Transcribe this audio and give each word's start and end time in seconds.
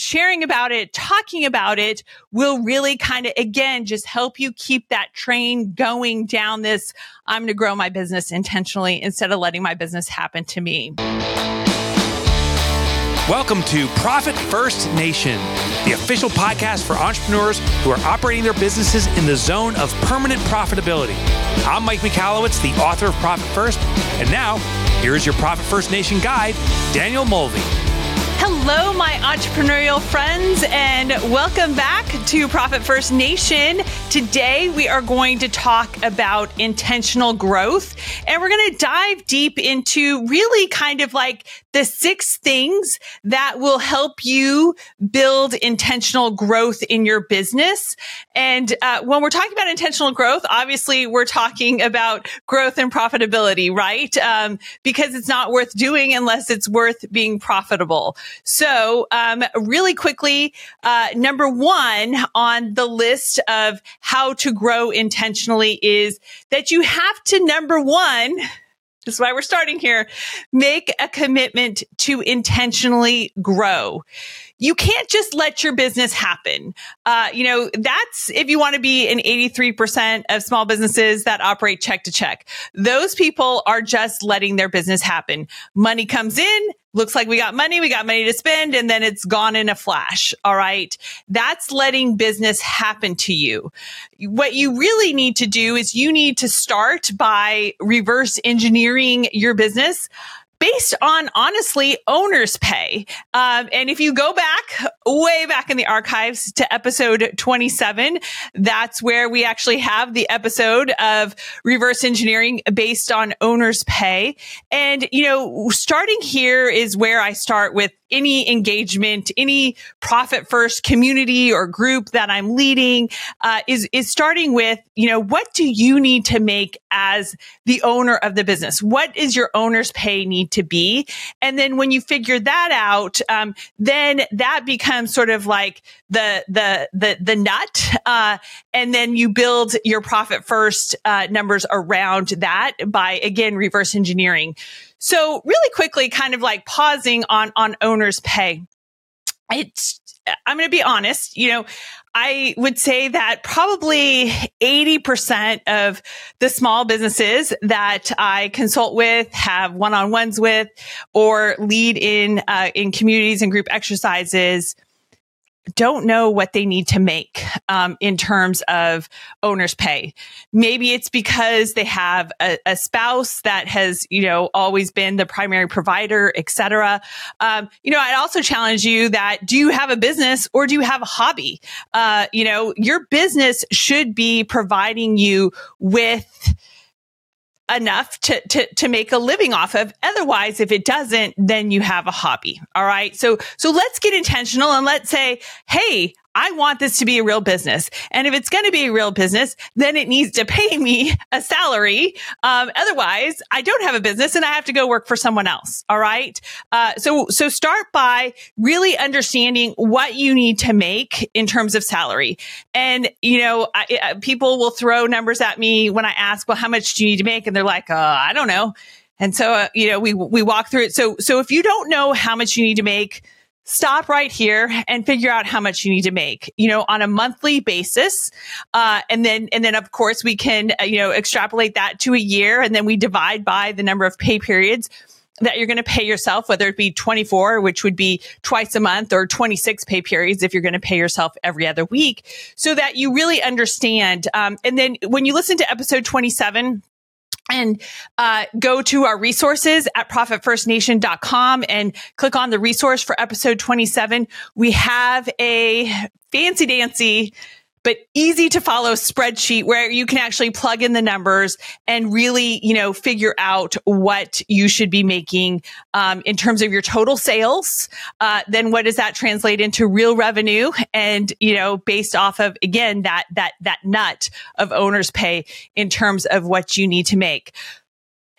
sharing 0.00 0.42
about 0.42 0.72
it, 0.72 0.92
talking 0.92 1.44
about 1.44 1.78
it 1.78 2.02
will 2.32 2.62
really 2.62 2.96
kind 2.96 3.26
of, 3.26 3.32
again, 3.36 3.84
just 3.84 4.06
help 4.06 4.40
you 4.40 4.52
keep 4.52 4.88
that 4.88 5.08
train 5.12 5.72
going 5.74 6.26
down 6.26 6.62
this. 6.62 6.92
I'm 7.26 7.42
going 7.42 7.48
to 7.48 7.54
grow 7.54 7.76
my 7.76 7.90
business 7.90 8.32
intentionally 8.32 9.00
instead 9.02 9.30
of 9.30 9.38
letting 9.38 9.62
my 9.62 9.74
business 9.74 10.08
happen 10.08 10.44
to 10.46 10.60
me. 10.60 10.94
Welcome 13.28 13.62
to 13.64 13.86
Profit 13.96 14.34
First 14.34 14.92
Nation, 14.94 15.36
the 15.84 15.92
official 15.92 16.30
podcast 16.30 16.84
for 16.84 16.94
entrepreneurs 16.94 17.60
who 17.84 17.90
are 17.90 18.00
operating 18.00 18.42
their 18.42 18.54
businesses 18.54 19.06
in 19.18 19.26
the 19.26 19.36
zone 19.36 19.76
of 19.76 19.92
permanent 20.02 20.40
profitability. 20.42 21.14
I'm 21.64 21.84
Mike 21.84 22.00
Michalowicz, 22.00 22.60
the 22.62 22.72
author 22.82 23.06
of 23.06 23.14
Profit 23.16 23.46
First, 23.48 23.78
and 24.18 24.28
now 24.32 24.56
here 25.00 25.14
is 25.14 25.24
your 25.24 25.34
Profit 25.34 25.64
First 25.66 25.92
Nation 25.92 26.18
guide, 26.18 26.56
Danielle 26.92 27.26
Mulvey. 27.26 27.89
Hello, 28.42 28.94
my 28.94 29.10
entrepreneurial 29.20 30.00
friends, 30.00 30.64
and 30.70 31.10
welcome 31.30 31.74
back 31.74 32.06
to 32.28 32.48
Profit 32.48 32.82
First 32.82 33.12
Nation. 33.12 33.82
Today, 34.08 34.70
we 34.70 34.88
are 34.88 35.02
going 35.02 35.38
to 35.40 35.48
talk 35.50 36.02
about 36.02 36.50
intentional 36.58 37.34
growth, 37.34 37.94
and 38.26 38.40
we're 38.40 38.48
going 38.48 38.70
to 38.70 38.76
dive 38.78 39.26
deep 39.26 39.58
into 39.58 40.26
really 40.26 40.68
kind 40.68 41.02
of 41.02 41.12
like 41.12 41.46
the 41.72 41.84
six 41.84 42.36
things 42.38 42.98
that 43.24 43.58
will 43.58 43.78
help 43.78 44.24
you 44.24 44.74
build 45.10 45.54
intentional 45.54 46.30
growth 46.30 46.82
in 46.84 47.06
your 47.06 47.20
business. 47.20 47.96
And 48.34 48.74
uh, 48.82 49.02
when 49.02 49.22
we're 49.22 49.30
talking 49.30 49.52
about 49.52 49.68
intentional 49.68 50.12
growth, 50.12 50.44
obviously, 50.50 51.06
we're 51.06 51.24
talking 51.24 51.82
about 51.82 52.28
growth 52.46 52.78
and 52.78 52.92
profitability, 52.92 53.74
right? 53.74 54.16
Um, 54.18 54.58
because 54.82 55.14
it's 55.14 55.28
not 55.28 55.52
worth 55.52 55.72
doing 55.72 56.14
unless 56.14 56.50
it's 56.50 56.68
worth 56.68 57.04
being 57.12 57.38
profitable. 57.38 58.16
So, 58.44 59.06
um, 59.10 59.44
really 59.54 59.94
quickly, 59.94 60.54
uh, 60.82 61.08
number 61.14 61.48
one 61.48 62.16
on 62.34 62.74
the 62.74 62.86
list 62.86 63.40
of 63.48 63.80
how 64.00 64.34
to 64.34 64.52
grow 64.52 64.90
intentionally 64.90 65.78
is 65.82 66.20
that 66.50 66.70
you 66.70 66.82
have 66.82 67.24
to, 67.24 67.44
number 67.44 67.80
one, 67.80 68.36
this 69.10 69.16
is 69.16 69.20
why 69.20 69.32
we're 69.32 69.42
starting 69.42 69.80
here, 69.80 70.08
make 70.52 70.94
a 71.00 71.08
commitment 71.08 71.82
to 71.98 72.20
intentionally 72.20 73.32
grow 73.42 74.04
you 74.60 74.74
can't 74.74 75.08
just 75.08 75.34
let 75.34 75.64
your 75.64 75.74
business 75.74 76.12
happen. 76.12 76.74
Uh, 77.04 77.28
you 77.32 77.42
know, 77.42 77.68
that's 77.74 78.30
if 78.30 78.48
you 78.48 78.58
want 78.58 78.76
to 78.76 78.80
be 78.80 79.08
in 79.08 79.18
83% 79.18 80.22
of 80.28 80.42
small 80.42 80.66
businesses 80.66 81.24
that 81.24 81.40
operate 81.40 81.80
check 81.80 82.04
to 82.04 82.12
check. 82.12 82.46
Those 82.74 83.16
people 83.16 83.62
are 83.66 83.82
just 83.82 84.22
letting 84.22 84.56
their 84.56 84.68
business 84.68 85.02
happen. 85.02 85.48
Money 85.74 86.06
comes 86.06 86.38
in, 86.38 86.68
looks 86.92 87.14
like 87.14 87.28
we 87.28 87.36
got 87.36 87.54
money, 87.54 87.80
we 87.80 87.88
got 87.88 88.06
money 88.06 88.24
to 88.24 88.32
spend, 88.32 88.74
and 88.74 88.90
then 88.90 89.02
it's 89.02 89.24
gone 89.24 89.56
in 89.56 89.68
a 89.68 89.74
flash. 89.74 90.34
All 90.44 90.56
right. 90.56 90.96
That's 91.28 91.72
letting 91.72 92.16
business 92.16 92.60
happen 92.60 93.14
to 93.16 93.32
you. 93.32 93.72
What 94.20 94.54
you 94.54 94.78
really 94.78 95.12
need 95.12 95.36
to 95.36 95.46
do 95.46 95.76
is 95.76 95.94
you 95.94 96.12
need 96.12 96.36
to 96.38 96.48
start 96.48 97.10
by 97.16 97.74
reverse 97.80 98.38
engineering 98.44 99.28
your 99.32 99.54
business 99.54 100.08
based 100.60 100.94
on 101.02 101.30
honestly 101.34 101.96
owner's 102.06 102.56
pay. 102.58 103.06
Um, 103.34 103.68
and 103.72 103.90
if 103.90 103.98
you 103.98 104.14
go 104.14 104.32
back 104.32 104.92
way 105.06 105.46
back 105.48 105.70
in 105.70 105.76
the 105.76 105.86
archives 105.86 106.52
to 106.52 106.72
episode 106.72 107.32
27, 107.36 108.18
that's 108.54 109.02
where 109.02 109.28
we 109.28 109.44
actually 109.44 109.78
have 109.78 110.14
the 110.14 110.28
episode 110.28 110.92
of 111.00 111.34
reverse 111.64 112.04
engineering 112.04 112.60
based 112.72 113.10
on 113.10 113.34
owner's 113.40 113.82
pay. 113.84 114.36
And, 114.70 115.08
you 115.10 115.24
know, 115.24 115.70
starting 115.70 116.20
here 116.20 116.68
is 116.68 116.96
where 116.96 117.20
I 117.20 117.32
start 117.32 117.74
with 117.74 117.92
any 118.10 118.50
engagement, 118.50 119.30
any 119.36 119.76
profit 120.00 120.48
first 120.48 120.82
community 120.82 121.52
or 121.52 121.66
group 121.66 122.10
that 122.10 122.28
I'm 122.28 122.54
leading, 122.56 123.08
uh, 123.40 123.60
is, 123.66 123.88
is 123.92 124.10
starting 124.10 124.52
with, 124.52 124.80
you 124.96 125.08
know, 125.08 125.20
what 125.20 125.52
do 125.54 125.64
you 125.64 126.00
need 126.00 126.24
to 126.26 126.40
make 126.40 126.78
as 126.90 127.36
the 127.66 127.82
owner 127.82 128.16
of 128.16 128.34
the 128.34 128.44
business? 128.44 128.82
What 128.82 129.16
is 129.16 129.36
your 129.36 129.50
owner's 129.54 129.92
pay 129.92 130.24
need 130.24 130.49
to 130.50 130.62
be? 130.62 131.06
And 131.40 131.58
then 131.58 131.76
when 131.76 131.90
you 131.90 132.00
figure 132.00 132.38
that 132.38 132.70
out, 132.72 133.20
um, 133.28 133.54
then 133.78 134.22
that 134.32 134.62
becomes 134.64 135.12
sort 135.14 135.30
of 135.30 135.46
like 135.46 135.82
the, 136.08 136.44
the, 136.48 136.88
the, 136.92 137.16
the 137.20 137.36
nut. 137.36 137.90
Uh, 138.06 138.38
and 138.72 138.92
then 138.94 139.16
you 139.16 139.28
build 139.28 139.74
your 139.84 140.00
profit 140.00 140.44
first, 140.44 140.96
uh, 141.04 141.26
numbers 141.30 141.66
around 141.70 142.28
that 142.38 142.72
by 142.86 143.12
again, 143.22 143.56
reverse 143.56 143.94
engineering. 143.94 144.56
So 144.98 145.42
really 145.44 145.70
quickly, 145.74 146.08
kind 146.08 146.34
of 146.34 146.42
like 146.42 146.66
pausing 146.66 147.24
on, 147.28 147.52
on 147.56 147.76
owner's 147.80 148.20
pay. 148.20 148.62
It's, 149.50 150.00
I'm 150.46 150.58
going 150.58 150.68
to 150.68 150.70
be 150.70 150.82
honest, 150.82 151.36
you 151.36 151.48
know, 151.48 151.64
I 152.14 152.54
would 152.56 152.78
say 152.78 153.08
that 153.08 153.42
probably 153.44 154.30
80% 154.60 155.60
of 155.66 156.02
the 156.40 156.48
small 156.48 156.84
businesses 156.84 157.52
that 157.62 158.10
I 158.18 158.48
consult 158.48 158.94
with, 158.94 159.32
have 159.32 159.74
one-on-ones 159.74 160.40
with, 160.40 160.68
or 161.14 161.54
lead 161.58 161.96
in, 161.96 162.42
uh, 162.48 162.70
in 162.74 162.90
communities 162.90 163.42
and 163.42 163.52
group 163.52 163.66
exercises 163.70 164.74
don't 165.74 166.06
know 166.06 166.30
what 166.30 166.52
they 166.52 166.66
need 166.66 166.88
to 166.88 166.98
make 166.98 167.42
um, 167.68 167.96
in 168.00 168.16
terms 168.16 168.62
of 168.68 169.08
owner's 169.42 169.74
pay. 169.74 170.14
Maybe 170.52 170.92
it's 170.92 171.08
because 171.08 171.74
they 171.74 171.84
have 171.84 172.32
a, 172.40 172.58
a, 172.66 172.76
spouse 172.76 173.42
that 173.42 173.68
has, 173.68 174.06
you 174.10 174.22
know, 174.22 174.50
always 174.54 174.90
been 174.90 175.16
the 175.16 175.26
primary 175.26 175.68
provider, 175.68 176.32
etc. 176.36 177.00
Um, 177.40 177.68
you 177.82 177.90
know, 177.90 177.98
I'd 177.98 178.16
also 178.16 178.42
challenge 178.42 178.84
you 178.84 179.10
that 179.10 179.44
do 179.44 179.56
you 179.56 179.70
have 179.70 179.90
a 179.90 179.96
business 179.96 180.48
or 180.52 180.66
do 180.66 180.74
you 180.74 180.80
have 180.80 181.02
a 181.02 181.06
hobby? 181.06 181.60
Uh, 181.92 182.26
you 182.32 182.44
know, 182.44 182.74
your 182.76 183.06
business 183.06 183.64
should 183.70 184.14
be 184.14 184.44
providing 184.44 185.16
you 185.16 185.52
with 185.78 186.54
enough 187.74 188.18
to, 188.20 188.40
to, 188.48 188.74
to 188.74 188.88
make 188.88 189.12
a 189.12 189.18
living 189.18 189.52
off 189.52 189.74
of. 189.74 189.92
Otherwise, 190.02 190.60
if 190.60 190.72
it 190.72 190.84
doesn't, 190.84 191.34
then 191.36 191.70
you 191.70 191.80
have 191.80 192.06
a 192.06 192.10
hobby. 192.10 192.60
All 192.74 192.84
right. 192.84 193.14
So, 193.16 193.38
so 193.56 193.70
let's 193.70 193.98
get 193.98 194.14
intentional 194.14 194.70
and 194.70 194.84
let's 194.84 195.10
say, 195.10 195.40
Hey, 195.68 196.14
I 196.34 196.52
want 196.52 196.78
this 196.78 196.98
to 196.98 197.04
be 197.04 197.18
a 197.18 197.24
real 197.24 197.40
business. 197.40 197.90
And 198.10 198.26
if 198.26 198.34
it's 198.34 198.48
going 198.48 198.64
to 198.64 198.70
be 198.70 198.86
a 198.86 198.92
real 198.92 199.10
business, 199.10 199.56
then 199.76 199.96
it 199.96 200.08
needs 200.08 200.32
to 200.32 200.44
pay 200.44 200.78
me 200.78 201.12
a 201.32 201.42
salary. 201.42 202.14
Um, 202.42 202.70
otherwise, 202.74 203.42
I 203.50 203.62
don't 203.62 203.82
have 203.82 203.94
a 203.94 204.00
business 204.00 204.34
and 204.34 204.44
I 204.44 204.52
have 204.52 204.64
to 204.66 204.72
go 204.72 204.86
work 204.86 205.06
for 205.06 205.16
someone 205.16 205.46
else. 205.46 205.84
All 205.88 205.98
right. 205.98 206.40
Uh, 206.70 206.94
so, 206.98 207.26
so 207.28 207.48
start 207.48 207.86
by 207.92 208.34
really 208.56 208.96
understanding 208.96 209.72
what 209.76 210.14
you 210.14 210.34
need 210.34 210.58
to 210.60 210.72
make 210.72 211.28
in 211.34 211.46
terms 211.46 211.74
of 211.74 211.82
salary. 211.82 212.38
And, 212.74 213.10
you 213.22 213.38
know, 213.38 213.68
I, 213.74 213.98
I, 214.02 214.14
people 214.14 214.58
will 214.58 214.70
throw 214.70 215.06
numbers 215.06 215.40
at 215.40 215.58
me 215.58 215.90
when 215.90 216.04
I 216.04 216.12
ask, 216.12 216.46
well, 216.46 216.56
how 216.56 216.68
much 216.68 216.94
do 216.94 217.04
you 217.04 217.10
need 217.10 217.18
to 217.18 217.24
make? 217.24 217.46
And 217.46 217.56
they're 217.56 217.64
like, 217.64 217.90
uh, 217.90 217.94
I 217.96 218.32
don't 218.32 218.48
know. 218.48 218.74
And 219.18 219.34
so, 219.34 219.52
uh, 219.52 219.68
you 219.74 219.88
know, 219.88 220.00
we, 220.00 220.14
we 220.14 220.42
walk 220.42 220.70
through 220.70 220.84
it. 220.84 220.94
So, 220.94 221.16
so 221.18 221.40
if 221.40 221.50
you 221.50 221.62
don't 221.62 221.90
know 221.90 222.12
how 222.12 222.36
much 222.36 222.56
you 222.56 222.64
need 222.64 222.76
to 222.76 222.82
make, 222.82 223.22
stop 223.64 224.08
right 224.08 224.32
here 224.32 224.68
and 224.88 225.06
figure 225.06 225.30
out 225.30 225.46
how 225.46 225.60
much 225.60 225.84
you 225.84 225.92
need 225.92 226.02
to 226.02 226.10
make, 226.10 226.52
you 226.56 226.68
know, 226.68 226.84
on 226.88 227.02
a 227.02 227.06
monthly 227.06 227.60
basis. 227.60 228.30
Uh, 228.74 229.00
and 229.08 229.24
then, 229.24 229.48
and 229.52 229.64
then 229.64 229.74
of 229.74 229.92
course 229.92 230.24
we 230.24 230.36
can, 230.36 230.72
uh, 230.80 230.84
you 230.84 230.96
know, 230.96 231.12
extrapolate 231.12 231.74
that 231.74 232.00
to 232.00 232.14
a 232.14 232.18
year 232.18 232.60
and 232.60 232.74
then 232.74 232.84
we 232.84 232.96
divide 232.96 233.44
by 233.44 233.72
the 233.72 233.82
number 233.82 234.04
of 234.04 234.18
pay 234.18 234.38
periods 234.38 234.88
that 235.40 235.56
you're 235.56 235.66
going 235.66 235.76
to 235.76 235.82
pay 235.82 236.04
yourself, 236.04 236.48
whether 236.48 236.68
it 236.68 236.76
be 236.76 236.92
24, 236.92 237.60
which 237.60 237.82
would 237.82 237.96
be 237.96 238.20
twice 238.42 238.74
a 238.74 238.80
month 238.80 239.12
or 239.12 239.26
26 239.26 239.84
pay 239.84 240.02
periods 240.02 240.42
if 240.42 240.52
you're 240.52 240.62
going 240.62 240.74
to 240.74 240.80
pay 240.80 240.96
yourself 240.96 241.34
every 241.42 241.66
other 241.66 241.84
week 241.86 242.52
so 242.56 242.74
that 242.74 242.96
you 242.96 243.14
really 243.14 243.42
understand. 243.42 244.28
Um, 244.34 244.58
and 244.64 244.78
then 244.78 244.96
when 245.06 245.24
you 245.24 245.34
listen 245.34 245.56
to 245.58 245.70
episode 245.70 246.04
27, 246.04 246.82
and 247.50 247.82
uh, 248.18 248.46
go 248.58 248.82
to 248.82 249.04
our 249.04 249.18
resources 249.18 249.88
at 249.94 250.08
profitfirstnation.com 250.08 251.64
and 251.68 251.94
click 252.16 252.36
on 252.36 252.50
the 252.50 252.58
resource 252.58 253.02
for 253.02 253.20
episode 253.20 253.58
27. 253.58 254.28
We 254.54 254.72
have 254.72 255.28
a 255.38 255.92
fancy 256.32 256.66
dancy 256.66 257.34
but 257.82 257.96
easy 258.14 258.48
to 258.50 258.60
follow 258.60 258.92
spreadsheet 258.92 259.64
where 259.64 259.90
you 259.90 260.06
can 260.06 260.18
actually 260.18 260.50
plug 260.50 260.82
in 260.82 260.92
the 260.92 261.02
numbers 261.02 261.56
and 261.86 262.12
really, 262.12 262.64
you 262.64 262.74
know, 262.74 262.92
figure 262.92 263.34
out 263.38 263.74
what 263.84 264.42
you 264.48 264.68
should 264.68 264.90
be 264.90 265.02
making 265.02 265.62
um, 265.94 266.22
in 266.24 266.36
terms 266.36 266.62
of 266.62 266.72
your 266.72 266.82
total 266.82 267.16
sales. 267.16 267.88
Uh, 268.20 268.42
then 268.48 268.70
what 268.70 268.84
does 268.84 268.96
that 268.96 269.14
translate 269.14 269.60
into 269.60 269.86
real 269.86 270.16
revenue? 270.16 270.70
And 270.92 271.32
you 271.40 271.54
know, 271.54 271.78
based 271.78 272.14
off 272.14 272.40
of 272.40 272.56
again 272.62 273.02
that 273.02 273.24
that 273.34 273.52
that 273.60 273.78
nut 273.84 274.30
of 274.56 274.72
owner's 274.72 275.10
pay 275.10 275.44
in 275.74 275.88
terms 275.88 276.26
of 276.26 276.46
what 276.46 276.76
you 276.76 276.86
need 276.86 277.06
to 277.06 277.16
make. 277.16 277.52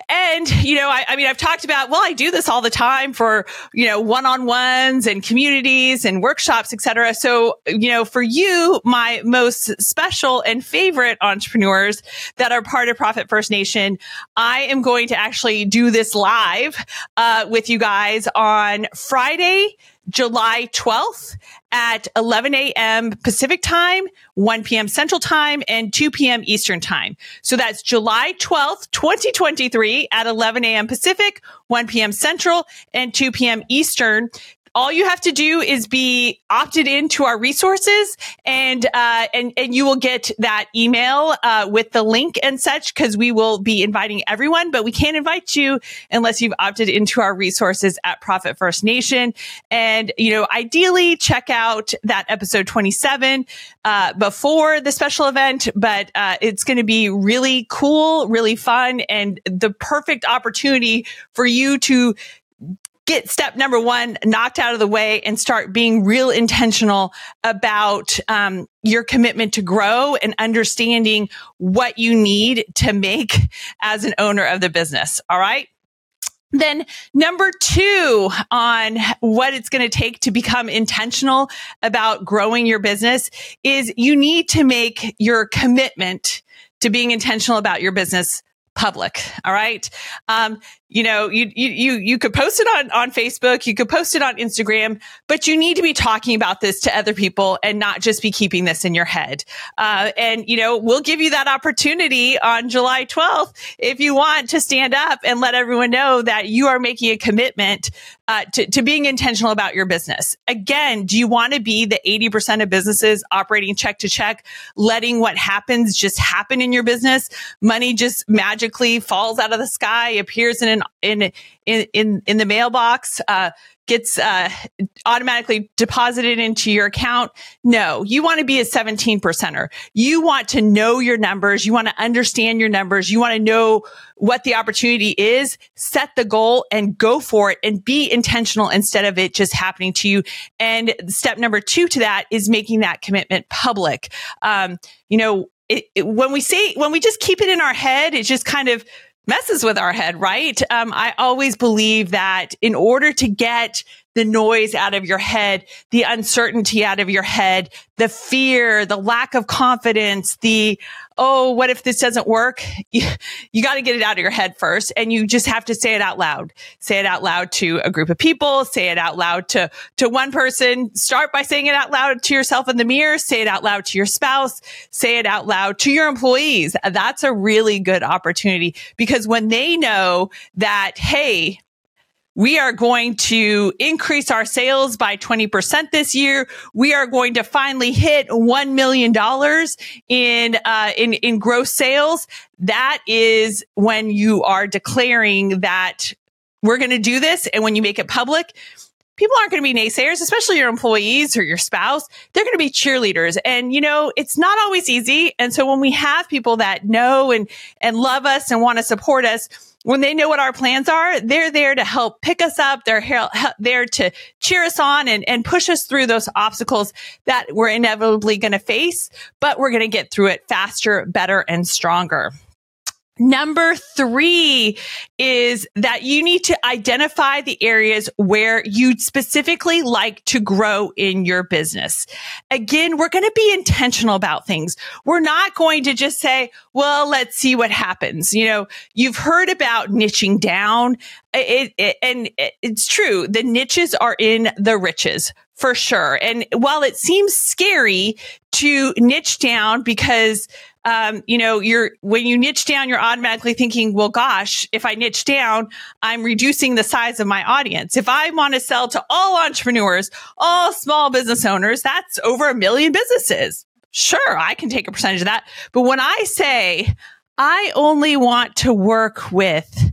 And, 0.09 0.49
you 0.63 0.75
know, 0.75 0.89
I, 0.89 1.05
I, 1.07 1.15
mean, 1.15 1.27
I've 1.27 1.37
talked 1.37 1.63
about, 1.63 1.89
well, 1.89 2.01
I 2.03 2.13
do 2.13 2.31
this 2.31 2.49
all 2.49 2.61
the 2.61 2.69
time 2.69 3.13
for, 3.13 3.45
you 3.73 3.85
know, 3.85 3.99
one-on-ones 3.99 5.07
and 5.07 5.23
communities 5.23 6.05
and 6.05 6.21
workshops, 6.21 6.73
et 6.73 6.81
cetera. 6.81 7.13
So, 7.13 7.59
you 7.67 7.89
know, 7.89 8.05
for 8.05 8.21
you, 8.21 8.81
my 8.83 9.21
most 9.23 9.81
special 9.81 10.41
and 10.41 10.63
favorite 10.63 11.17
entrepreneurs 11.21 12.03
that 12.37 12.51
are 12.51 12.61
part 12.61 12.89
of 12.89 12.97
Profit 12.97 13.29
First 13.29 13.51
Nation, 13.51 13.97
I 14.35 14.61
am 14.61 14.81
going 14.81 15.07
to 15.09 15.17
actually 15.17 15.65
do 15.65 15.91
this 15.91 16.15
live, 16.15 16.77
uh, 17.17 17.45
with 17.49 17.69
you 17.69 17.79
guys 17.79 18.27
on 18.35 18.87
Friday, 18.95 19.75
July 20.09 20.67
12th 20.73 21.37
at 21.71 22.07
11 22.15 22.53
a.m. 22.53 23.11
Pacific 23.23 23.61
time, 23.61 24.05
1 24.35 24.63
p.m. 24.63 24.87
Central 24.87 25.19
time, 25.19 25.63
and 25.67 25.93
2 25.93 26.11
p.m. 26.11 26.41
Eastern 26.45 26.79
time. 26.79 27.15
So 27.41 27.55
that's 27.55 27.81
July 27.81 28.33
12th, 28.39 28.89
2023 28.91 30.07
at 30.11 30.27
11 30.27 30.65
a.m. 30.65 30.87
Pacific, 30.87 31.41
1 31.67 31.87
p.m. 31.87 32.11
Central, 32.11 32.65
and 32.93 33.13
2 33.13 33.31
p.m. 33.31 33.63
Eastern 33.69 34.29
all 34.73 34.91
you 34.91 35.07
have 35.07 35.19
to 35.21 35.31
do 35.31 35.59
is 35.59 35.87
be 35.87 36.41
opted 36.49 36.87
into 36.87 37.25
our 37.25 37.37
resources 37.37 38.15
and 38.45 38.85
uh, 38.93 39.27
and 39.33 39.51
and 39.57 39.75
you 39.75 39.85
will 39.85 39.97
get 39.97 40.31
that 40.39 40.67
email 40.75 41.35
uh, 41.43 41.67
with 41.69 41.91
the 41.91 42.03
link 42.03 42.39
and 42.41 42.59
such 42.59 42.93
because 42.93 43.17
we 43.17 43.31
will 43.31 43.59
be 43.59 43.83
inviting 43.83 44.21
everyone 44.27 44.71
but 44.71 44.83
we 44.83 44.91
can't 44.91 45.17
invite 45.17 45.55
you 45.55 45.79
unless 46.09 46.41
you've 46.41 46.53
opted 46.57 46.87
into 46.87 47.19
our 47.21 47.35
resources 47.35 47.99
at 48.03 48.21
profit 48.21 48.57
first 48.57 48.83
nation. 48.83 49.33
And 49.69 50.11
you 50.17 50.31
know 50.31 50.47
ideally 50.53 51.17
check 51.17 51.49
out 51.49 51.93
that 52.03 52.25
episode 52.29 52.67
27 52.67 53.45
uh, 53.83 54.13
before 54.13 54.79
the 54.79 54.91
special 54.91 55.27
event 55.27 55.67
but 55.75 56.11
uh, 56.15 56.37
it's 56.41 56.63
going 56.63 56.77
to 56.77 56.83
be 56.83 57.09
really 57.09 57.65
cool 57.69 58.27
really 58.27 58.55
fun 58.55 59.01
and 59.01 59.39
the 59.45 59.71
perfect 59.71 60.23
opportunity 60.25 61.05
for 61.33 61.45
you 61.45 61.77
to 61.77 62.15
get 63.05 63.29
step 63.29 63.55
number 63.55 63.79
one 63.79 64.17
knocked 64.25 64.59
out 64.59 64.73
of 64.73 64.79
the 64.79 64.87
way 64.87 65.21
and 65.21 65.39
start 65.39 65.73
being 65.73 66.03
real 66.03 66.29
intentional 66.29 67.13
about 67.43 68.17
um, 68.27 68.67
your 68.83 69.03
commitment 69.03 69.53
to 69.53 69.61
grow 69.61 70.15
and 70.15 70.35
understanding 70.37 71.29
what 71.57 71.97
you 71.97 72.15
need 72.15 72.65
to 72.75 72.93
make 72.93 73.35
as 73.81 74.05
an 74.05 74.13
owner 74.17 74.45
of 74.45 74.61
the 74.61 74.69
business. 74.69 75.19
All 75.29 75.39
right. 75.39 75.67
Then 76.51 76.85
number 77.13 77.51
two 77.61 78.29
on 78.51 78.97
what 79.21 79.53
it's 79.53 79.69
going 79.69 79.89
to 79.89 79.97
take 79.97 80.19
to 80.21 80.31
become 80.31 80.67
intentional 80.67 81.49
about 81.81 82.25
growing 82.25 82.65
your 82.65 82.79
business 82.79 83.29
is 83.63 83.93
you 83.95 84.15
need 84.15 84.49
to 84.49 84.63
make 84.63 85.15
your 85.17 85.47
commitment 85.47 86.41
to 86.81 86.89
being 86.89 87.11
intentional 87.11 87.57
about 87.57 87.81
your 87.81 87.93
business 87.93 88.43
public. 88.75 89.21
All 89.45 89.53
right. 89.53 89.89
Um, 90.27 90.59
you 90.91 91.03
know, 91.03 91.29
you, 91.29 91.49
you, 91.55 91.93
you, 91.93 92.19
could 92.19 92.33
post 92.33 92.59
it 92.59 92.67
on, 92.67 92.91
on 92.91 93.11
Facebook, 93.11 93.65
you 93.65 93.73
could 93.73 93.87
post 93.87 94.13
it 94.13 94.21
on 94.21 94.35
Instagram, 94.35 95.01
but 95.27 95.47
you 95.47 95.55
need 95.55 95.77
to 95.77 95.81
be 95.81 95.93
talking 95.93 96.35
about 96.35 96.59
this 96.59 96.81
to 96.81 96.95
other 96.95 97.13
people 97.13 97.57
and 97.63 97.79
not 97.79 98.01
just 98.01 98.21
be 98.21 98.29
keeping 98.29 98.65
this 98.65 98.83
in 98.83 98.93
your 98.93 99.05
head. 99.05 99.45
Uh, 99.77 100.11
and, 100.17 100.43
you 100.49 100.57
know, 100.57 100.77
we'll 100.77 100.99
give 100.99 101.21
you 101.21 101.29
that 101.29 101.47
opportunity 101.47 102.37
on 102.37 102.67
July 102.67 103.05
12th 103.05 103.53
if 103.79 104.01
you 104.01 104.13
want 104.13 104.49
to 104.49 104.59
stand 104.59 104.93
up 104.93 105.19
and 105.23 105.39
let 105.39 105.55
everyone 105.55 105.91
know 105.91 106.21
that 106.21 106.49
you 106.49 106.67
are 106.67 106.77
making 106.77 107.09
a 107.11 107.17
commitment 107.17 107.89
uh, 108.27 108.43
to, 108.53 108.69
to 108.69 108.81
being 108.81 109.05
intentional 109.05 109.51
about 109.51 109.73
your 109.73 109.85
business. 109.85 110.35
Again, 110.47 111.05
do 111.05 111.17
you 111.17 111.27
want 111.27 111.53
to 111.53 111.61
be 111.61 111.85
the 111.85 112.01
80% 112.05 112.61
of 112.61 112.69
businesses 112.69 113.23
operating 113.31 113.75
check 113.75 113.99
to 113.99 114.09
check, 114.09 114.45
letting 114.75 115.21
what 115.21 115.37
happens 115.37 115.95
just 115.95 116.19
happen 116.19 116.61
in 116.61 116.73
your 116.73 116.83
business? 116.83 117.29
Money 117.61 117.93
just 117.93 118.27
magically 118.29 118.99
falls 118.99 119.39
out 119.39 119.53
of 119.53 119.59
the 119.59 119.67
sky, 119.67 120.09
appears 120.09 120.61
in 120.61 120.67
an 120.67 120.80
in 121.01 121.31
in 121.65 121.87
in 121.93 122.21
in 122.25 122.37
the 122.37 122.45
mailbox 122.45 123.21
uh, 123.27 123.51
gets 123.87 124.17
uh, 124.17 124.49
automatically 125.05 125.69
deposited 125.75 126.39
into 126.39 126.71
your 126.71 126.85
account. 126.85 127.31
No, 127.63 128.03
you 128.03 128.23
want 128.23 128.39
to 128.39 128.45
be 128.45 128.59
a 128.59 128.65
17 128.65 129.19
percenter. 129.19 129.67
You 129.93 130.21
want 130.21 130.47
to 130.49 130.61
know 130.61 130.99
your 130.99 131.17
numbers. 131.17 131.65
You 131.65 131.73
want 131.73 131.89
to 131.89 132.01
understand 132.01 132.59
your 132.59 132.69
numbers. 132.69 133.11
You 133.11 133.19
want 133.19 133.33
to 133.33 133.39
know 133.39 133.83
what 134.15 134.43
the 134.43 134.55
opportunity 134.55 135.09
is, 135.17 135.57
set 135.75 136.11
the 136.15 136.23
goal 136.23 136.65
and 136.71 136.97
go 136.97 137.19
for 137.19 137.51
it 137.51 137.57
and 137.63 137.83
be 137.83 138.09
intentional 138.09 138.69
instead 138.69 139.03
of 139.03 139.17
it 139.17 139.33
just 139.33 139.51
happening 139.51 139.91
to 139.93 140.07
you. 140.07 140.23
And 140.59 140.93
step 141.07 141.37
number 141.37 141.59
two 141.59 141.87
to 141.89 141.99
that 141.99 142.25
is 142.31 142.47
making 142.47 142.81
that 142.81 143.01
commitment 143.01 143.49
public. 143.49 144.13
Um, 144.41 144.77
you 145.09 145.17
know, 145.17 145.47
it, 145.67 145.85
it, 145.95 146.05
when 146.05 146.31
we 146.31 146.39
say, 146.39 146.73
when 146.75 146.91
we 146.91 146.99
just 146.99 147.19
keep 147.19 147.41
it 147.41 147.49
in 147.49 147.59
our 147.59 147.73
head, 147.73 148.13
it 148.13 148.25
just 148.25 148.45
kind 148.45 148.69
of 148.69 148.85
messes 149.27 149.63
with 149.63 149.77
our 149.77 149.93
head, 149.93 150.19
right? 150.19 150.59
Um, 150.71 150.91
I 150.93 151.13
always 151.17 151.55
believe 151.55 152.11
that 152.11 152.49
in 152.61 152.75
order 152.75 153.13
to 153.13 153.27
get 153.27 153.83
the 154.13 154.25
noise 154.25 154.75
out 154.75 154.93
of 154.93 155.05
your 155.05 155.17
head, 155.17 155.65
the 155.91 156.03
uncertainty 156.03 156.83
out 156.83 156.99
of 156.99 157.09
your 157.09 157.23
head, 157.23 157.69
the 157.97 158.09
fear, 158.09 158.85
the 158.85 158.97
lack 158.97 159.35
of 159.35 159.47
confidence, 159.47 160.35
the, 160.37 160.79
oh, 161.17 161.51
what 161.51 161.69
if 161.69 161.83
this 161.83 161.99
doesn't 161.99 162.27
work? 162.27 162.63
You, 162.93 163.07
you 163.53 163.63
got 163.63 163.75
to 163.75 163.81
get 163.81 163.95
it 163.95 164.01
out 164.01 164.13
of 164.13 164.17
your 164.17 164.31
head 164.31 164.57
first. 164.57 164.91
And 164.97 165.13
you 165.13 165.25
just 165.25 165.45
have 165.45 165.63
to 165.65 165.75
say 165.75 165.95
it 165.95 166.01
out 166.01 166.19
loud. 166.19 166.51
Say 166.79 166.99
it 166.99 167.05
out 167.05 167.23
loud 167.23 167.53
to 167.53 167.79
a 167.85 167.89
group 167.89 168.09
of 168.09 168.17
people. 168.17 168.65
Say 168.65 168.89
it 168.89 168.97
out 168.97 169.15
loud 169.15 169.47
to, 169.49 169.71
to 169.95 170.09
one 170.09 170.33
person. 170.33 170.93
Start 170.93 171.31
by 171.31 171.43
saying 171.43 171.67
it 171.67 171.75
out 171.75 171.89
loud 171.89 172.21
to 172.23 172.33
yourself 172.33 172.67
in 172.67 172.75
the 172.75 172.83
mirror. 172.83 173.17
Say 173.17 173.41
it 173.41 173.47
out 173.47 173.63
loud 173.63 173.85
to 173.85 173.97
your 173.97 174.05
spouse. 174.05 174.61
Say 174.89 175.19
it 175.19 175.25
out 175.25 175.47
loud 175.47 175.79
to 175.79 175.91
your 175.91 176.09
employees. 176.09 176.75
That's 176.83 177.23
a 177.23 177.31
really 177.31 177.79
good 177.79 178.03
opportunity 178.03 178.75
because 178.97 179.25
when 179.25 179.47
they 179.47 179.77
know 179.77 180.31
that, 180.55 180.97
hey, 180.97 181.59
we 182.35 182.57
are 182.57 182.71
going 182.71 183.15
to 183.15 183.73
increase 183.79 184.31
our 184.31 184.45
sales 184.45 184.95
by 184.95 185.17
20% 185.17 185.91
this 185.91 186.15
year. 186.15 186.47
We 186.73 186.93
are 186.93 187.07
going 187.07 187.33
to 187.33 187.43
finally 187.43 187.91
hit 187.91 188.29
$1 188.29 188.71
million 188.71 189.13
in, 190.07 190.57
uh, 190.63 190.91
in, 190.97 191.13
in 191.13 191.39
gross 191.39 191.71
sales. 191.71 192.27
That 192.59 192.99
is 193.07 193.65
when 193.75 194.09
you 194.09 194.43
are 194.43 194.65
declaring 194.65 195.61
that 195.61 196.13
we're 196.61 196.77
going 196.77 196.91
to 196.91 196.99
do 196.99 197.19
this. 197.19 197.47
And 197.47 197.63
when 197.63 197.75
you 197.75 197.81
make 197.81 197.99
it 197.99 198.07
public, 198.07 198.55
people 199.17 199.35
aren't 199.39 199.51
going 199.51 199.61
to 199.61 199.73
be 199.73 199.77
naysayers, 199.77 200.21
especially 200.21 200.57
your 200.57 200.69
employees 200.69 201.35
or 201.35 201.43
your 201.43 201.57
spouse. 201.57 202.07
They're 202.33 202.45
going 202.45 202.53
to 202.53 202.57
be 202.57 202.69
cheerleaders. 202.69 203.37
And, 203.43 203.73
you 203.73 203.81
know, 203.81 204.13
it's 204.15 204.37
not 204.37 204.57
always 204.59 204.89
easy. 204.89 205.33
And 205.37 205.53
so 205.53 205.69
when 205.69 205.79
we 205.79 205.91
have 205.91 206.29
people 206.29 206.57
that 206.57 206.85
know 206.85 207.31
and, 207.31 207.49
and 207.81 207.97
love 207.97 208.25
us 208.25 208.51
and 208.51 208.61
want 208.61 208.77
to 208.77 208.83
support 208.83 209.25
us, 209.25 209.49
when 209.83 210.01
they 210.01 210.13
know 210.13 210.29
what 210.29 210.39
our 210.39 210.53
plans 210.53 210.87
are, 210.87 211.19
they're 211.19 211.51
there 211.51 211.73
to 211.73 211.83
help 211.83 212.21
pick 212.21 212.41
us 212.41 212.59
up. 212.59 212.85
They're 212.85 213.01
there 213.59 213.85
to 213.85 214.11
cheer 214.39 214.63
us 214.63 214.79
on 214.79 215.07
and, 215.07 215.27
and 215.27 215.43
push 215.43 215.69
us 215.69 215.85
through 215.85 216.07
those 216.07 216.29
obstacles 216.35 216.93
that 217.25 217.47
we're 217.51 217.69
inevitably 217.69 218.37
going 218.37 218.51
to 218.51 218.59
face, 218.59 219.09
but 219.39 219.57
we're 219.57 219.71
going 219.71 219.81
to 219.81 219.87
get 219.87 220.11
through 220.11 220.27
it 220.27 220.47
faster, 220.47 221.05
better, 221.05 221.43
and 221.47 221.67
stronger. 221.67 222.31
Number 223.21 223.75
three 223.75 224.79
is 225.19 225.67
that 225.75 226.01
you 226.01 226.23
need 226.23 226.43
to 226.45 226.65
identify 226.65 227.41
the 227.41 227.61
areas 227.61 228.09
where 228.15 228.63
you'd 228.65 228.99
specifically 228.99 229.83
like 229.83 230.25
to 230.25 230.39
grow 230.39 230.91
in 230.97 231.23
your 231.23 231.43
business. 231.43 232.07
Again, 232.49 232.97
we're 232.97 233.09
going 233.09 233.23
to 233.23 233.31
be 233.35 233.53
intentional 233.53 234.15
about 234.15 234.47
things. 234.47 234.75
We're 235.05 235.19
not 235.19 235.53
going 235.53 235.83
to 235.83 235.93
just 235.93 236.19
say, 236.19 236.49
well, 236.73 237.07
let's 237.07 237.37
see 237.37 237.55
what 237.55 237.69
happens. 237.69 238.33
You 238.33 238.45
know, 238.45 238.67
you've 238.95 239.17
heard 239.17 239.49
about 239.49 239.89
niching 239.89 240.39
down. 240.39 240.97
It, 241.31 241.75
it, 241.77 241.97
and 242.01 242.27
it's 242.63 242.87
true. 242.87 243.27
The 243.27 243.43
niches 243.43 243.93
are 243.93 244.15
in 244.17 244.49
the 244.57 244.79
riches 244.79 245.31
for 245.53 245.75
sure. 245.75 246.17
And 246.23 246.43
while 246.53 246.81
it 246.81 246.97
seems 246.97 247.35
scary 247.35 248.15
to 248.53 248.93
niche 248.97 249.37
down 249.37 249.83
because 249.83 250.47
um, 250.85 251.23
you 251.27 251.37
know, 251.37 251.59
you're 251.59 251.91
when 252.01 252.25
you 252.25 252.37
niche 252.37 252.65
down, 252.65 252.89
you're 252.89 252.99
automatically 252.99 253.53
thinking, 253.53 253.93
well, 253.93 254.09
gosh, 254.09 254.67
if 254.71 254.85
I 254.85 254.95
niche 254.95 255.25
down, 255.25 255.67
I'm 256.01 256.23
reducing 256.23 256.75
the 256.75 256.83
size 256.83 257.19
of 257.19 257.27
my 257.27 257.43
audience. 257.43 257.95
If 257.97 258.09
I 258.09 258.29
want 258.31 258.53
to 258.55 258.59
sell 258.59 258.87
to 258.89 259.05
all 259.09 259.43
entrepreneurs, 259.43 260.09
all 260.37 260.73
small 260.73 261.09
business 261.09 261.45
owners, 261.45 261.81
that's 261.81 262.19
over 262.23 262.49
a 262.49 262.55
million 262.55 262.91
businesses. 262.91 263.65
Sure, 263.91 264.37
I 264.37 264.55
can 264.55 264.69
take 264.69 264.87
a 264.87 264.91
percentage 264.91 265.21
of 265.21 265.25
that. 265.25 265.45
But 265.71 265.81
when 265.81 265.99
I 265.99 266.23
say 266.23 266.95
I 267.37 267.71
only 267.75 268.17
want 268.17 268.55
to 268.57 268.73
work 268.73 269.31
with 269.31 269.91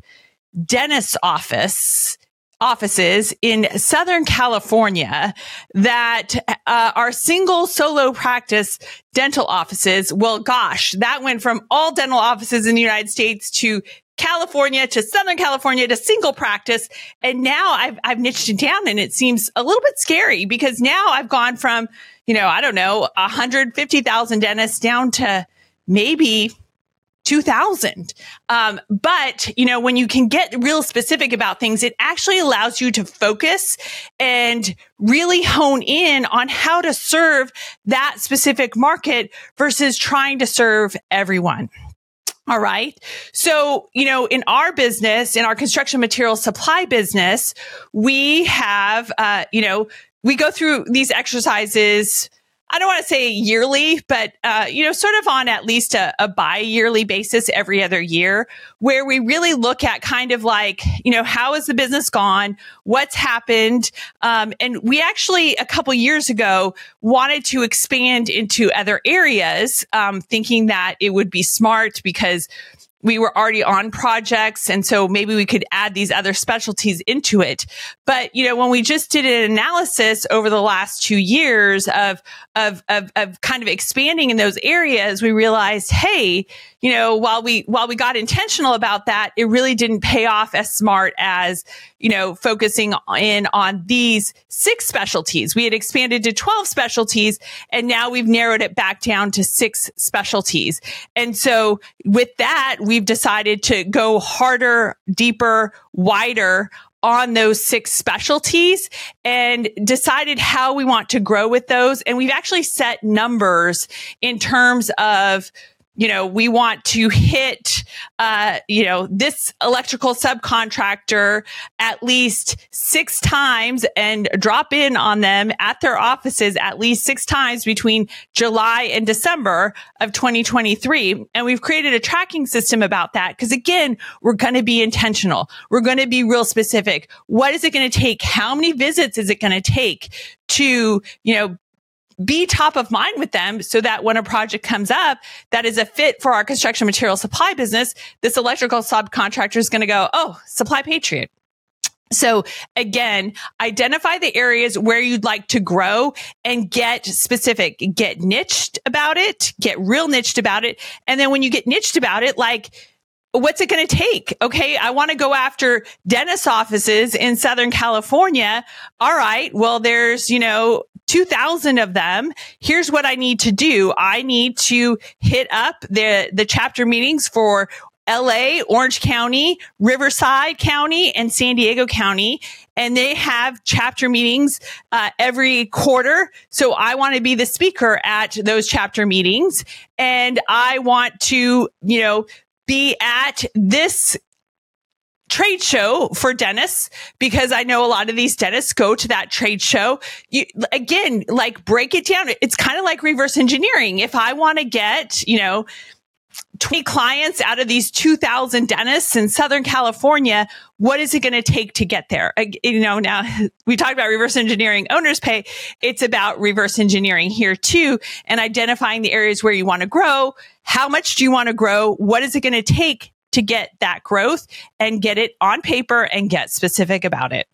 dentist 0.64 1.16
office 1.22 2.18
offices 2.60 3.34
in 3.42 3.68
Southern 3.78 4.24
California 4.24 5.34
that 5.74 6.34
uh, 6.66 6.92
are 6.94 7.12
single 7.12 7.66
solo 7.66 8.12
practice 8.12 8.78
dental 9.14 9.46
offices. 9.46 10.12
Well, 10.12 10.40
gosh, 10.40 10.92
that 10.98 11.22
went 11.22 11.42
from 11.42 11.62
all 11.70 11.94
dental 11.94 12.18
offices 12.18 12.66
in 12.66 12.74
the 12.74 12.80
United 12.80 13.10
States 13.10 13.50
to 13.60 13.82
California 14.16 14.86
to 14.86 15.02
Southern 15.02 15.36
California 15.36 15.86
to 15.88 15.96
single 15.96 16.32
practice. 16.32 16.88
And 17.22 17.42
now 17.42 17.72
I've, 17.72 17.98
I've 18.04 18.18
niched 18.18 18.48
it 18.48 18.58
down 18.58 18.86
and 18.88 18.98
it 18.98 19.12
seems 19.12 19.50
a 19.56 19.62
little 19.62 19.80
bit 19.80 19.98
scary 19.98 20.44
because 20.44 20.80
now 20.80 21.06
I've 21.10 21.28
gone 21.28 21.56
from, 21.56 21.88
you 22.26 22.34
know, 22.34 22.46
I 22.48 22.60
don't 22.60 22.74
know, 22.74 23.08
150,000 23.16 24.40
dentists 24.40 24.80
down 24.80 25.12
to 25.12 25.46
maybe 25.86 26.50
2000. 27.24 28.14
Um, 28.48 28.80
but, 28.88 29.50
you 29.56 29.66
know, 29.66 29.80
when 29.80 29.96
you 29.96 30.06
can 30.06 30.28
get 30.28 30.54
real 30.62 30.82
specific 30.82 31.32
about 31.32 31.60
things, 31.60 31.82
it 31.82 31.94
actually 31.98 32.38
allows 32.38 32.80
you 32.80 32.90
to 32.92 33.04
focus 33.04 33.76
and 34.18 34.74
really 34.98 35.42
hone 35.42 35.82
in 35.82 36.24
on 36.26 36.48
how 36.48 36.80
to 36.80 36.94
serve 36.94 37.52
that 37.84 38.16
specific 38.18 38.76
market 38.76 39.30
versus 39.56 39.98
trying 39.98 40.38
to 40.38 40.46
serve 40.46 40.96
everyone. 41.10 41.68
All 42.48 42.60
right. 42.60 42.98
So, 43.34 43.90
you 43.92 44.06
know, 44.06 44.24
in 44.24 44.42
our 44.46 44.72
business, 44.72 45.36
in 45.36 45.44
our 45.44 45.54
construction 45.54 46.00
material 46.00 46.34
supply 46.34 46.86
business, 46.86 47.52
we 47.92 48.46
have, 48.46 49.12
uh, 49.18 49.44
you 49.52 49.60
know, 49.60 49.88
we 50.22 50.34
go 50.34 50.50
through 50.50 50.86
these 50.88 51.10
exercises 51.10 52.30
I 52.70 52.78
don't 52.78 52.88
want 52.88 53.02
to 53.02 53.08
say 53.08 53.30
yearly, 53.30 54.02
but 54.08 54.34
uh, 54.44 54.66
you 54.68 54.84
know, 54.84 54.92
sort 54.92 55.14
of 55.20 55.28
on 55.28 55.48
at 55.48 55.64
least 55.64 55.94
a, 55.94 56.14
a 56.18 56.28
bi-yearly 56.28 57.04
basis 57.04 57.48
every 57.54 57.82
other 57.82 58.00
year, 58.00 58.46
where 58.78 59.06
we 59.06 59.20
really 59.20 59.54
look 59.54 59.82
at 59.84 60.02
kind 60.02 60.32
of 60.32 60.44
like, 60.44 60.82
you 61.04 61.10
know, 61.10 61.24
how 61.24 61.54
has 61.54 61.66
the 61.66 61.74
business 61.74 62.10
gone, 62.10 62.56
what's 62.84 63.14
happened, 63.14 63.90
um, 64.20 64.52
and 64.60 64.82
we 64.82 65.00
actually 65.00 65.56
a 65.56 65.64
couple 65.64 65.94
years 65.94 66.28
ago 66.28 66.74
wanted 67.00 67.44
to 67.46 67.62
expand 67.62 68.28
into 68.28 68.70
other 68.72 69.00
areas, 69.04 69.86
um, 69.94 70.20
thinking 70.20 70.66
that 70.66 70.96
it 71.00 71.10
would 71.10 71.30
be 71.30 71.42
smart 71.42 72.02
because 72.04 72.48
we 73.02 73.18
were 73.18 73.36
already 73.36 73.62
on 73.62 73.90
projects. 73.90 74.68
And 74.68 74.84
so 74.84 75.06
maybe 75.06 75.34
we 75.34 75.46
could 75.46 75.64
add 75.70 75.94
these 75.94 76.10
other 76.10 76.32
specialties 76.34 77.00
into 77.02 77.40
it. 77.40 77.66
But, 78.06 78.34
you 78.34 78.44
know, 78.44 78.56
when 78.56 78.70
we 78.70 78.82
just 78.82 79.10
did 79.10 79.24
an 79.24 79.50
analysis 79.50 80.26
over 80.30 80.50
the 80.50 80.60
last 80.60 81.02
two 81.02 81.16
years 81.16 81.86
of, 81.88 82.20
of, 82.56 82.82
of, 82.88 83.12
of 83.14 83.40
kind 83.40 83.62
of 83.62 83.68
expanding 83.68 84.30
in 84.30 84.36
those 84.36 84.58
areas, 84.62 85.22
we 85.22 85.30
realized, 85.30 85.92
hey, 85.92 86.46
you 86.80 86.92
know, 86.92 87.16
while 87.16 87.42
we, 87.42 87.62
while 87.62 87.88
we 87.88 87.96
got 87.96 88.16
intentional 88.16 88.74
about 88.74 89.06
that, 89.06 89.32
it 89.36 89.48
really 89.48 89.74
didn't 89.74 90.00
pay 90.00 90.26
off 90.26 90.54
as 90.54 90.72
smart 90.72 91.12
as, 91.18 91.64
you 91.98 92.08
know, 92.08 92.34
focusing 92.34 92.94
in 93.18 93.48
on 93.52 93.82
these 93.86 94.32
six 94.48 94.86
specialties. 94.86 95.56
We 95.56 95.64
had 95.64 95.74
expanded 95.74 96.22
to 96.24 96.32
12 96.32 96.68
specialties 96.68 97.38
and 97.70 97.88
now 97.88 98.10
we've 98.10 98.28
narrowed 98.28 98.62
it 98.62 98.76
back 98.76 99.00
down 99.00 99.32
to 99.32 99.44
six 99.44 99.90
specialties. 99.96 100.80
And 101.16 101.36
so 101.36 101.80
with 102.04 102.34
that, 102.36 102.78
we've 102.80 103.04
decided 103.04 103.62
to 103.64 103.82
go 103.84 104.20
harder, 104.20 104.96
deeper, 105.12 105.72
wider 105.92 106.70
on 107.02 107.34
those 107.34 107.64
six 107.64 107.92
specialties 107.92 108.90
and 109.24 109.68
decided 109.84 110.38
how 110.38 110.74
we 110.74 110.84
want 110.84 111.08
to 111.10 111.20
grow 111.20 111.48
with 111.48 111.68
those. 111.68 112.02
And 112.02 112.16
we've 112.16 112.30
actually 112.30 112.64
set 112.64 113.02
numbers 113.04 113.88
in 114.20 114.38
terms 114.38 114.90
of 114.98 115.52
you 115.98 116.06
know, 116.06 116.24
we 116.24 116.48
want 116.48 116.84
to 116.84 117.08
hit, 117.08 117.82
uh, 118.20 118.60
you 118.68 118.84
know, 118.84 119.08
this 119.10 119.52
electrical 119.60 120.14
subcontractor 120.14 121.42
at 121.80 122.02
least 122.04 122.56
six 122.70 123.20
times 123.20 123.84
and 123.96 124.28
drop 124.38 124.72
in 124.72 124.96
on 124.96 125.22
them 125.22 125.50
at 125.58 125.80
their 125.80 125.98
offices 125.98 126.56
at 126.60 126.78
least 126.78 127.04
six 127.04 127.26
times 127.26 127.64
between 127.64 128.08
July 128.32 128.82
and 128.84 129.08
December 129.08 129.74
of 130.00 130.12
2023. 130.12 131.26
And 131.34 131.44
we've 131.44 131.62
created 131.62 131.92
a 131.92 132.00
tracking 132.00 132.46
system 132.46 132.80
about 132.80 133.12
that 133.14 133.36
because 133.36 133.50
again, 133.50 133.98
we're 134.22 134.34
going 134.34 134.54
to 134.54 134.62
be 134.62 134.80
intentional. 134.80 135.50
We're 135.68 135.80
going 135.80 135.98
to 135.98 136.06
be 136.06 136.22
real 136.22 136.44
specific. 136.44 137.10
What 137.26 137.54
is 137.54 137.64
it 137.64 137.72
going 137.72 137.90
to 137.90 137.98
take? 137.98 138.22
How 138.22 138.54
many 138.54 138.70
visits 138.70 139.18
is 139.18 139.30
it 139.30 139.40
going 139.40 139.60
to 139.60 139.60
take 139.60 140.36
to, 140.50 141.02
you 141.24 141.34
know, 141.34 141.58
be 142.24 142.46
top 142.46 142.76
of 142.76 142.90
mind 142.90 143.14
with 143.18 143.32
them 143.32 143.62
so 143.62 143.80
that 143.80 144.04
when 144.04 144.16
a 144.16 144.22
project 144.22 144.64
comes 144.64 144.90
up 144.90 145.18
that 145.50 145.64
is 145.64 145.78
a 145.78 145.86
fit 145.86 146.20
for 146.20 146.32
our 146.32 146.44
construction 146.44 146.86
material 146.86 147.16
supply 147.16 147.54
business, 147.54 147.94
this 148.22 148.36
electrical 148.36 148.80
subcontractor 148.80 149.56
is 149.56 149.68
going 149.68 149.80
to 149.80 149.86
go, 149.86 150.08
Oh, 150.12 150.40
supply 150.46 150.82
patriot. 150.82 151.30
So 152.10 152.44
again, 152.76 153.34
identify 153.60 154.18
the 154.18 154.34
areas 154.34 154.78
where 154.78 155.00
you'd 155.00 155.24
like 155.24 155.48
to 155.48 155.60
grow 155.60 156.14
and 156.44 156.70
get 156.70 157.04
specific, 157.06 157.82
get 157.94 158.20
niched 158.20 158.78
about 158.86 159.16
it, 159.16 159.52
get 159.60 159.78
real 159.78 160.08
niched 160.08 160.38
about 160.38 160.64
it. 160.64 160.80
And 161.06 161.20
then 161.20 161.30
when 161.30 161.42
you 161.42 161.50
get 161.50 161.66
niched 161.66 161.96
about 161.96 162.22
it, 162.22 162.38
like, 162.38 162.70
what's 163.32 163.60
it 163.60 163.68
going 163.68 163.86
to 163.86 163.96
take? 163.96 164.34
Okay. 164.40 164.76
I 164.76 164.90
want 164.90 165.10
to 165.10 165.16
go 165.16 165.34
after 165.34 165.84
dentist 166.06 166.48
offices 166.48 167.14
in 167.14 167.36
Southern 167.36 167.70
California. 167.70 168.64
All 169.00 169.14
right. 169.14 169.52
Well, 169.52 169.80
there's, 169.80 170.30
you 170.30 170.38
know, 170.38 170.84
2000 171.08 171.78
of 171.78 171.94
them. 171.94 172.32
Here's 172.60 172.90
what 172.90 173.04
I 173.04 173.16
need 173.16 173.40
to 173.40 173.52
do. 173.52 173.92
I 173.96 174.22
need 174.22 174.56
to 174.58 174.98
hit 175.18 175.48
up 175.50 175.80
the, 175.90 176.30
the 176.32 176.44
chapter 176.44 176.86
meetings 176.86 177.26
for 177.26 177.68
LA, 178.08 178.60
Orange 178.68 179.00
County, 179.00 179.58
Riverside 179.78 180.58
County, 180.58 181.14
and 181.14 181.32
San 181.32 181.56
Diego 181.56 181.86
County. 181.86 182.40
And 182.76 182.96
they 182.96 183.14
have 183.14 183.62
chapter 183.64 184.08
meetings 184.08 184.60
uh, 184.92 185.10
every 185.18 185.66
quarter. 185.66 186.30
So 186.48 186.72
I 186.72 186.94
want 186.94 187.16
to 187.16 187.20
be 187.20 187.34
the 187.34 187.44
speaker 187.44 188.00
at 188.04 188.38
those 188.44 188.66
chapter 188.66 189.04
meetings. 189.04 189.64
And 189.98 190.40
I 190.48 190.78
want 190.78 191.20
to, 191.20 191.68
you 191.82 192.00
know, 192.00 192.26
be 192.66 192.96
at 193.00 193.44
this 193.54 194.16
trade 195.28 195.62
show 195.62 196.08
for 196.14 196.34
dentists 196.34 196.90
because 197.18 197.52
I 197.52 197.62
know 197.62 197.84
a 197.84 197.88
lot 197.88 198.10
of 198.10 198.16
these 198.16 198.36
dentists 198.36 198.72
go 198.72 198.94
to 198.94 199.08
that 199.08 199.30
trade 199.30 199.62
show. 199.62 200.00
You, 200.30 200.46
again, 200.72 201.24
like 201.28 201.64
break 201.64 201.94
it 201.94 202.06
down. 202.06 202.28
It's 202.40 202.56
kind 202.56 202.78
of 202.78 202.84
like 202.84 203.02
reverse 203.02 203.36
engineering. 203.36 203.98
If 203.98 204.14
I 204.14 204.32
want 204.32 204.58
to 204.58 204.64
get, 204.64 205.22
you 205.26 205.38
know, 205.38 205.66
20 206.60 206.82
clients 206.82 207.40
out 207.40 207.58
of 207.58 207.68
these 207.68 207.90
2000 207.90 208.68
dentists 208.68 209.16
in 209.16 209.28
Southern 209.28 209.62
California, 209.62 210.48
what 210.76 211.00
is 211.00 211.14
it 211.14 211.20
going 211.20 211.32
to 211.32 211.42
take 211.42 211.72
to 211.74 211.84
get 211.84 212.08
there? 212.08 212.32
You 212.62 212.80
know, 212.80 212.98
now 212.98 213.22
we 213.66 213.76
talked 213.76 213.92
about 213.92 214.08
reverse 214.08 214.36
engineering 214.36 214.86
owners 214.90 215.20
pay. 215.20 215.44
It's 215.80 216.02
about 216.02 216.40
reverse 216.40 216.78
engineering 216.78 217.30
here 217.30 217.56
too 217.56 217.98
and 218.24 218.40
identifying 218.40 219.02
the 219.02 219.12
areas 219.12 219.42
where 219.42 219.52
you 219.52 219.66
want 219.66 219.82
to 219.82 219.88
grow. 219.88 220.34
How 220.62 220.88
much 220.88 221.16
do 221.16 221.24
you 221.24 221.30
want 221.30 221.48
to 221.48 221.54
grow? 221.54 221.94
What 221.94 222.22
is 222.22 222.34
it 222.34 222.40
going 222.40 222.52
to 222.52 222.62
take 222.62 223.12
to 223.32 223.42
get 223.42 223.70
that 223.80 224.02
growth 224.02 224.46
and 224.78 225.02
get 225.02 225.18
it 225.18 225.32
on 225.40 225.62
paper 225.62 226.04
and 226.04 226.30
get 226.30 226.50
specific 226.50 227.04
about 227.04 227.32
it. 227.32 227.46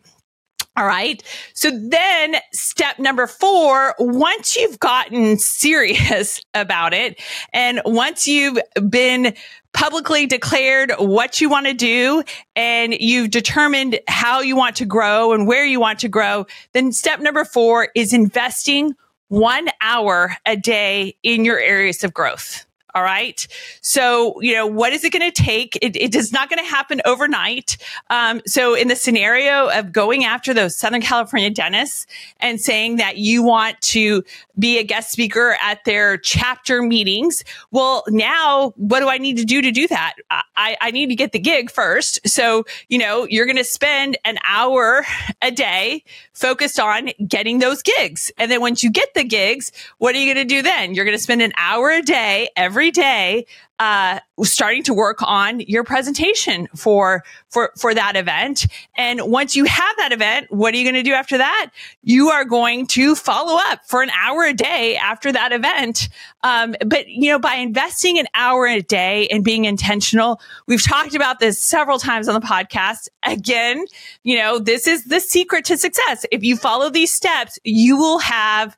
All 0.77 0.85
right. 0.85 1.23
So 1.53 1.71
then 1.71 2.35
step 2.51 2.99
number 2.99 3.27
four, 3.27 3.95
once 3.97 4.57
you've 4.57 4.77
gotten 4.79 5.37
serious 5.37 6.41
about 6.53 6.93
it 6.93 7.21
and 7.53 7.81
once 7.85 8.27
you've 8.27 8.59
been 8.89 9.35
publicly 9.71 10.25
declared 10.25 10.91
what 10.99 11.39
you 11.39 11.49
want 11.49 11.67
to 11.67 11.73
do 11.73 12.23
and 12.57 12.93
you've 12.93 13.29
determined 13.29 13.99
how 14.07 14.41
you 14.41 14.55
want 14.55 14.75
to 14.77 14.85
grow 14.85 15.31
and 15.31 15.47
where 15.47 15.65
you 15.65 15.79
want 15.79 15.99
to 15.99 16.09
grow, 16.09 16.45
then 16.73 16.91
step 16.91 17.21
number 17.21 17.45
four 17.45 17.89
is 17.95 18.11
investing 18.13 18.95
one 19.29 19.69
hour 19.81 20.35
a 20.45 20.57
day 20.57 21.15
in 21.23 21.45
your 21.45 21.59
areas 21.59 22.03
of 22.03 22.13
growth. 22.13 22.65
All 22.95 23.03
right. 23.03 23.45
So, 23.81 24.41
you 24.41 24.53
know, 24.53 24.65
what 24.65 24.93
is 24.93 25.03
it 25.03 25.11
going 25.11 25.29
to 25.29 25.43
take? 25.43 25.77
It, 25.81 25.97
it 25.97 26.15
is 26.15 26.31
not 26.31 26.49
going 26.49 26.63
to 26.63 26.69
happen 26.69 27.01
overnight. 27.03 27.75
Um, 28.09 28.41
so 28.47 28.73
in 28.73 28.87
the 28.87 28.95
scenario 28.95 29.67
of 29.67 29.91
going 29.91 30.23
after 30.23 30.53
those 30.53 30.77
Southern 30.77 31.01
California 31.01 31.49
dentists 31.49 32.07
and 32.39 32.59
saying 32.59 32.95
that 32.95 33.17
you 33.17 33.43
want 33.43 33.81
to 33.81 34.23
be 34.57 34.79
a 34.79 34.83
guest 34.83 35.11
speaker 35.11 35.57
at 35.61 35.83
their 35.83 36.17
chapter 36.17 36.81
meetings, 36.81 37.43
well, 37.69 38.05
now 38.07 38.73
what 38.77 39.01
do 39.01 39.09
I 39.09 39.17
need 39.17 39.35
to 39.39 39.45
do 39.45 39.61
to 39.61 39.71
do 39.71 39.89
that? 39.89 40.13
I, 40.55 40.77
I 40.79 40.91
need 40.91 41.07
to 41.07 41.15
get 41.15 41.33
the 41.33 41.39
gig 41.39 41.69
first. 41.69 42.25
So, 42.25 42.63
you 42.87 42.97
know, 42.97 43.27
you're 43.29 43.45
going 43.45 43.57
to 43.57 43.65
spend 43.65 44.17
an 44.23 44.37
hour 44.47 45.05
a 45.41 45.51
day 45.51 46.05
focused 46.31 46.79
on 46.79 47.09
getting 47.27 47.59
those 47.59 47.81
gigs. 47.81 48.31
And 48.37 48.49
then 48.49 48.61
once 48.61 48.83
you 48.83 48.89
get 48.89 49.13
the 49.15 49.25
gigs, 49.25 49.73
what 49.97 50.15
are 50.15 50.17
you 50.17 50.33
going 50.33 50.47
to 50.47 50.55
do 50.55 50.61
then? 50.61 50.93
You're 50.93 51.03
going 51.03 51.17
to 51.17 51.21
spend 51.21 51.41
an 51.41 51.51
hour 51.57 51.89
a 51.89 52.01
day 52.01 52.47
every 52.55 52.84
every 52.85 52.91
day 52.91 53.47
uh, 53.79 54.19
starting 54.43 54.83
to 54.83 54.93
work 54.93 55.17
on 55.23 55.59
your 55.61 55.83
presentation 55.83 56.67
for 56.75 57.23
for 57.49 57.71
for 57.77 57.95
that 57.95 58.15
event. 58.15 58.67
And 58.95 59.19
once 59.23 59.55
you 59.55 59.65
have 59.65 59.97
that 59.97 60.11
event, 60.11 60.47
what 60.51 60.73
are 60.73 60.77
you 60.77 60.83
going 60.83 61.03
to 61.03 61.09
do 61.09 61.13
after 61.13 61.39
that? 61.39 61.71
You 62.03 62.29
are 62.29 62.45
going 62.45 62.85
to 62.87 63.15
follow 63.15 63.59
up 63.59 63.79
for 63.87 64.03
an 64.03 64.11
hour 64.11 64.43
a 64.43 64.53
day 64.53 64.95
after 64.97 65.31
that 65.31 65.51
event. 65.51 66.09
Um, 66.43 66.75
but 66.85 67.07
you 67.07 67.31
know, 67.31 67.39
by 67.39 67.55
investing 67.55 68.19
an 68.19 68.27
hour 68.35 68.67
a 68.67 68.81
day 68.81 69.27
and 69.29 69.43
being 69.43 69.65
intentional, 69.65 70.39
we've 70.67 70.83
talked 70.83 71.15
about 71.15 71.39
this 71.39 71.59
several 71.59 71.97
times 71.97 72.27
on 72.27 72.39
the 72.39 72.45
podcast. 72.45 73.07
Again, 73.23 73.83
you 74.23 74.37
know, 74.37 74.59
this 74.59 74.85
is 74.85 75.05
the 75.05 75.19
secret 75.19 75.65
to 75.65 75.77
success. 75.77 76.23
If 76.31 76.43
you 76.43 76.55
follow 76.55 76.91
these 76.91 77.11
steps, 77.11 77.57
you 77.63 77.97
will 77.97 78.19
have 78.19 78.77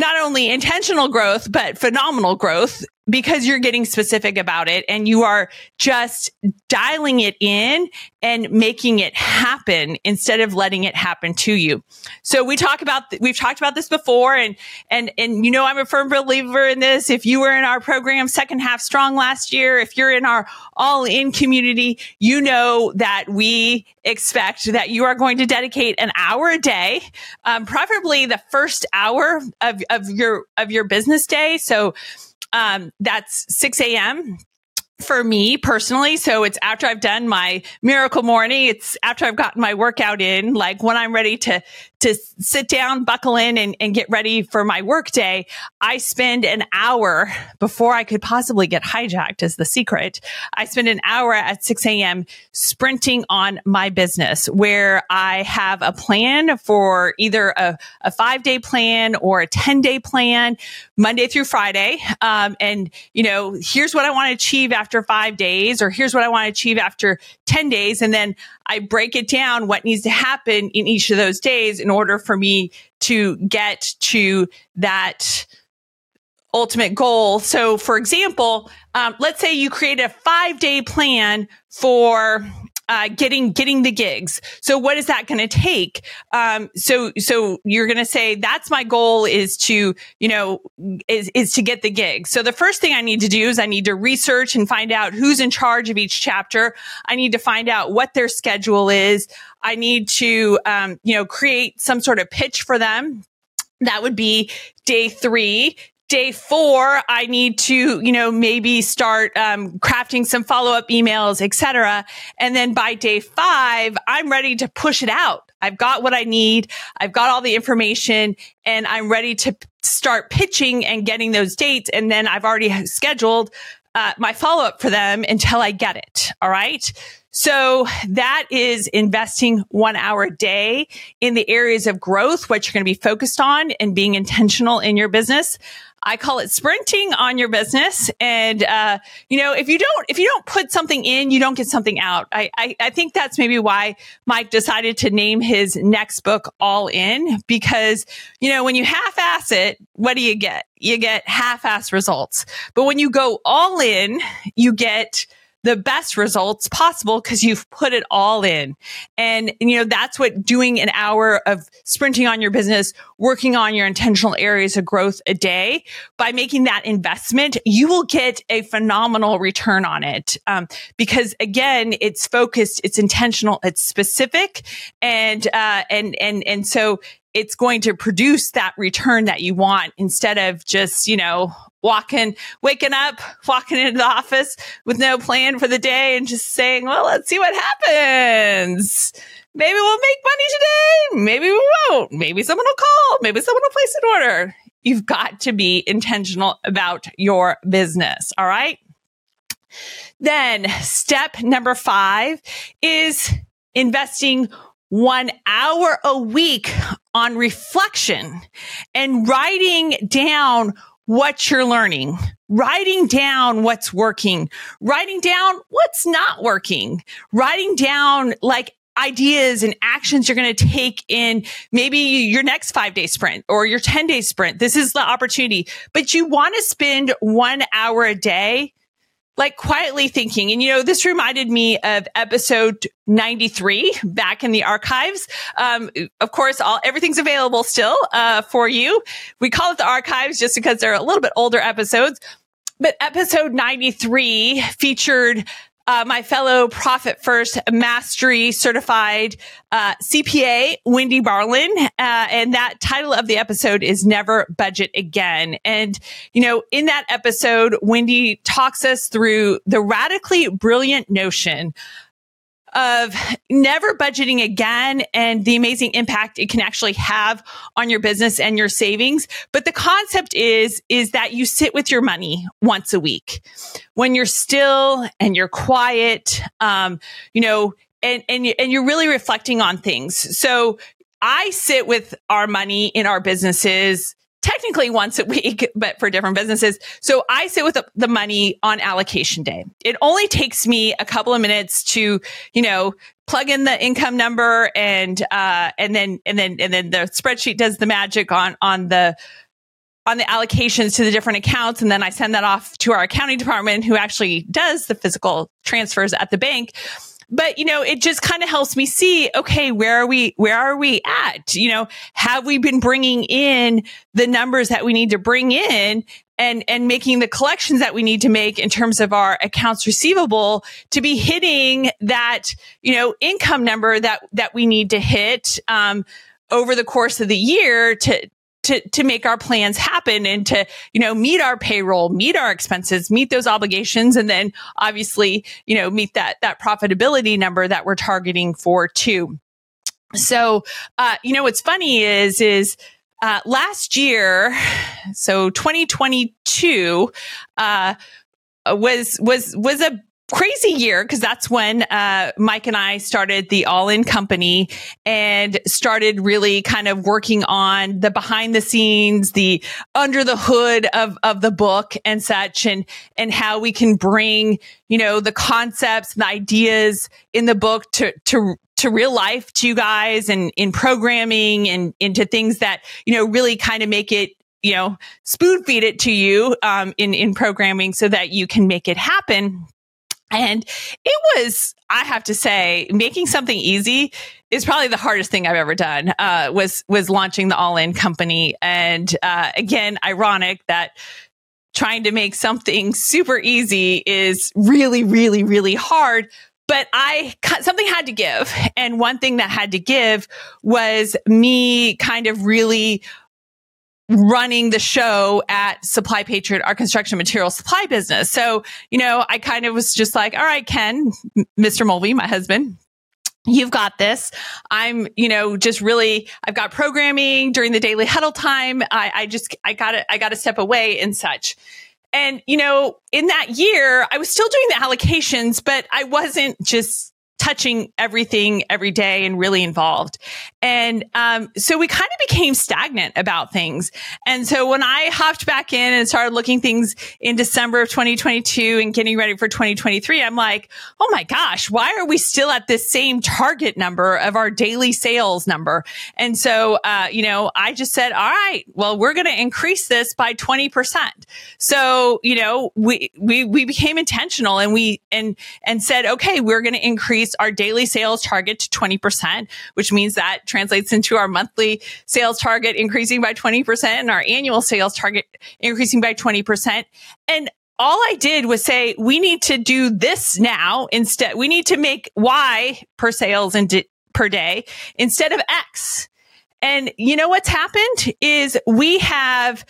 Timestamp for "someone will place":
193.40-193.96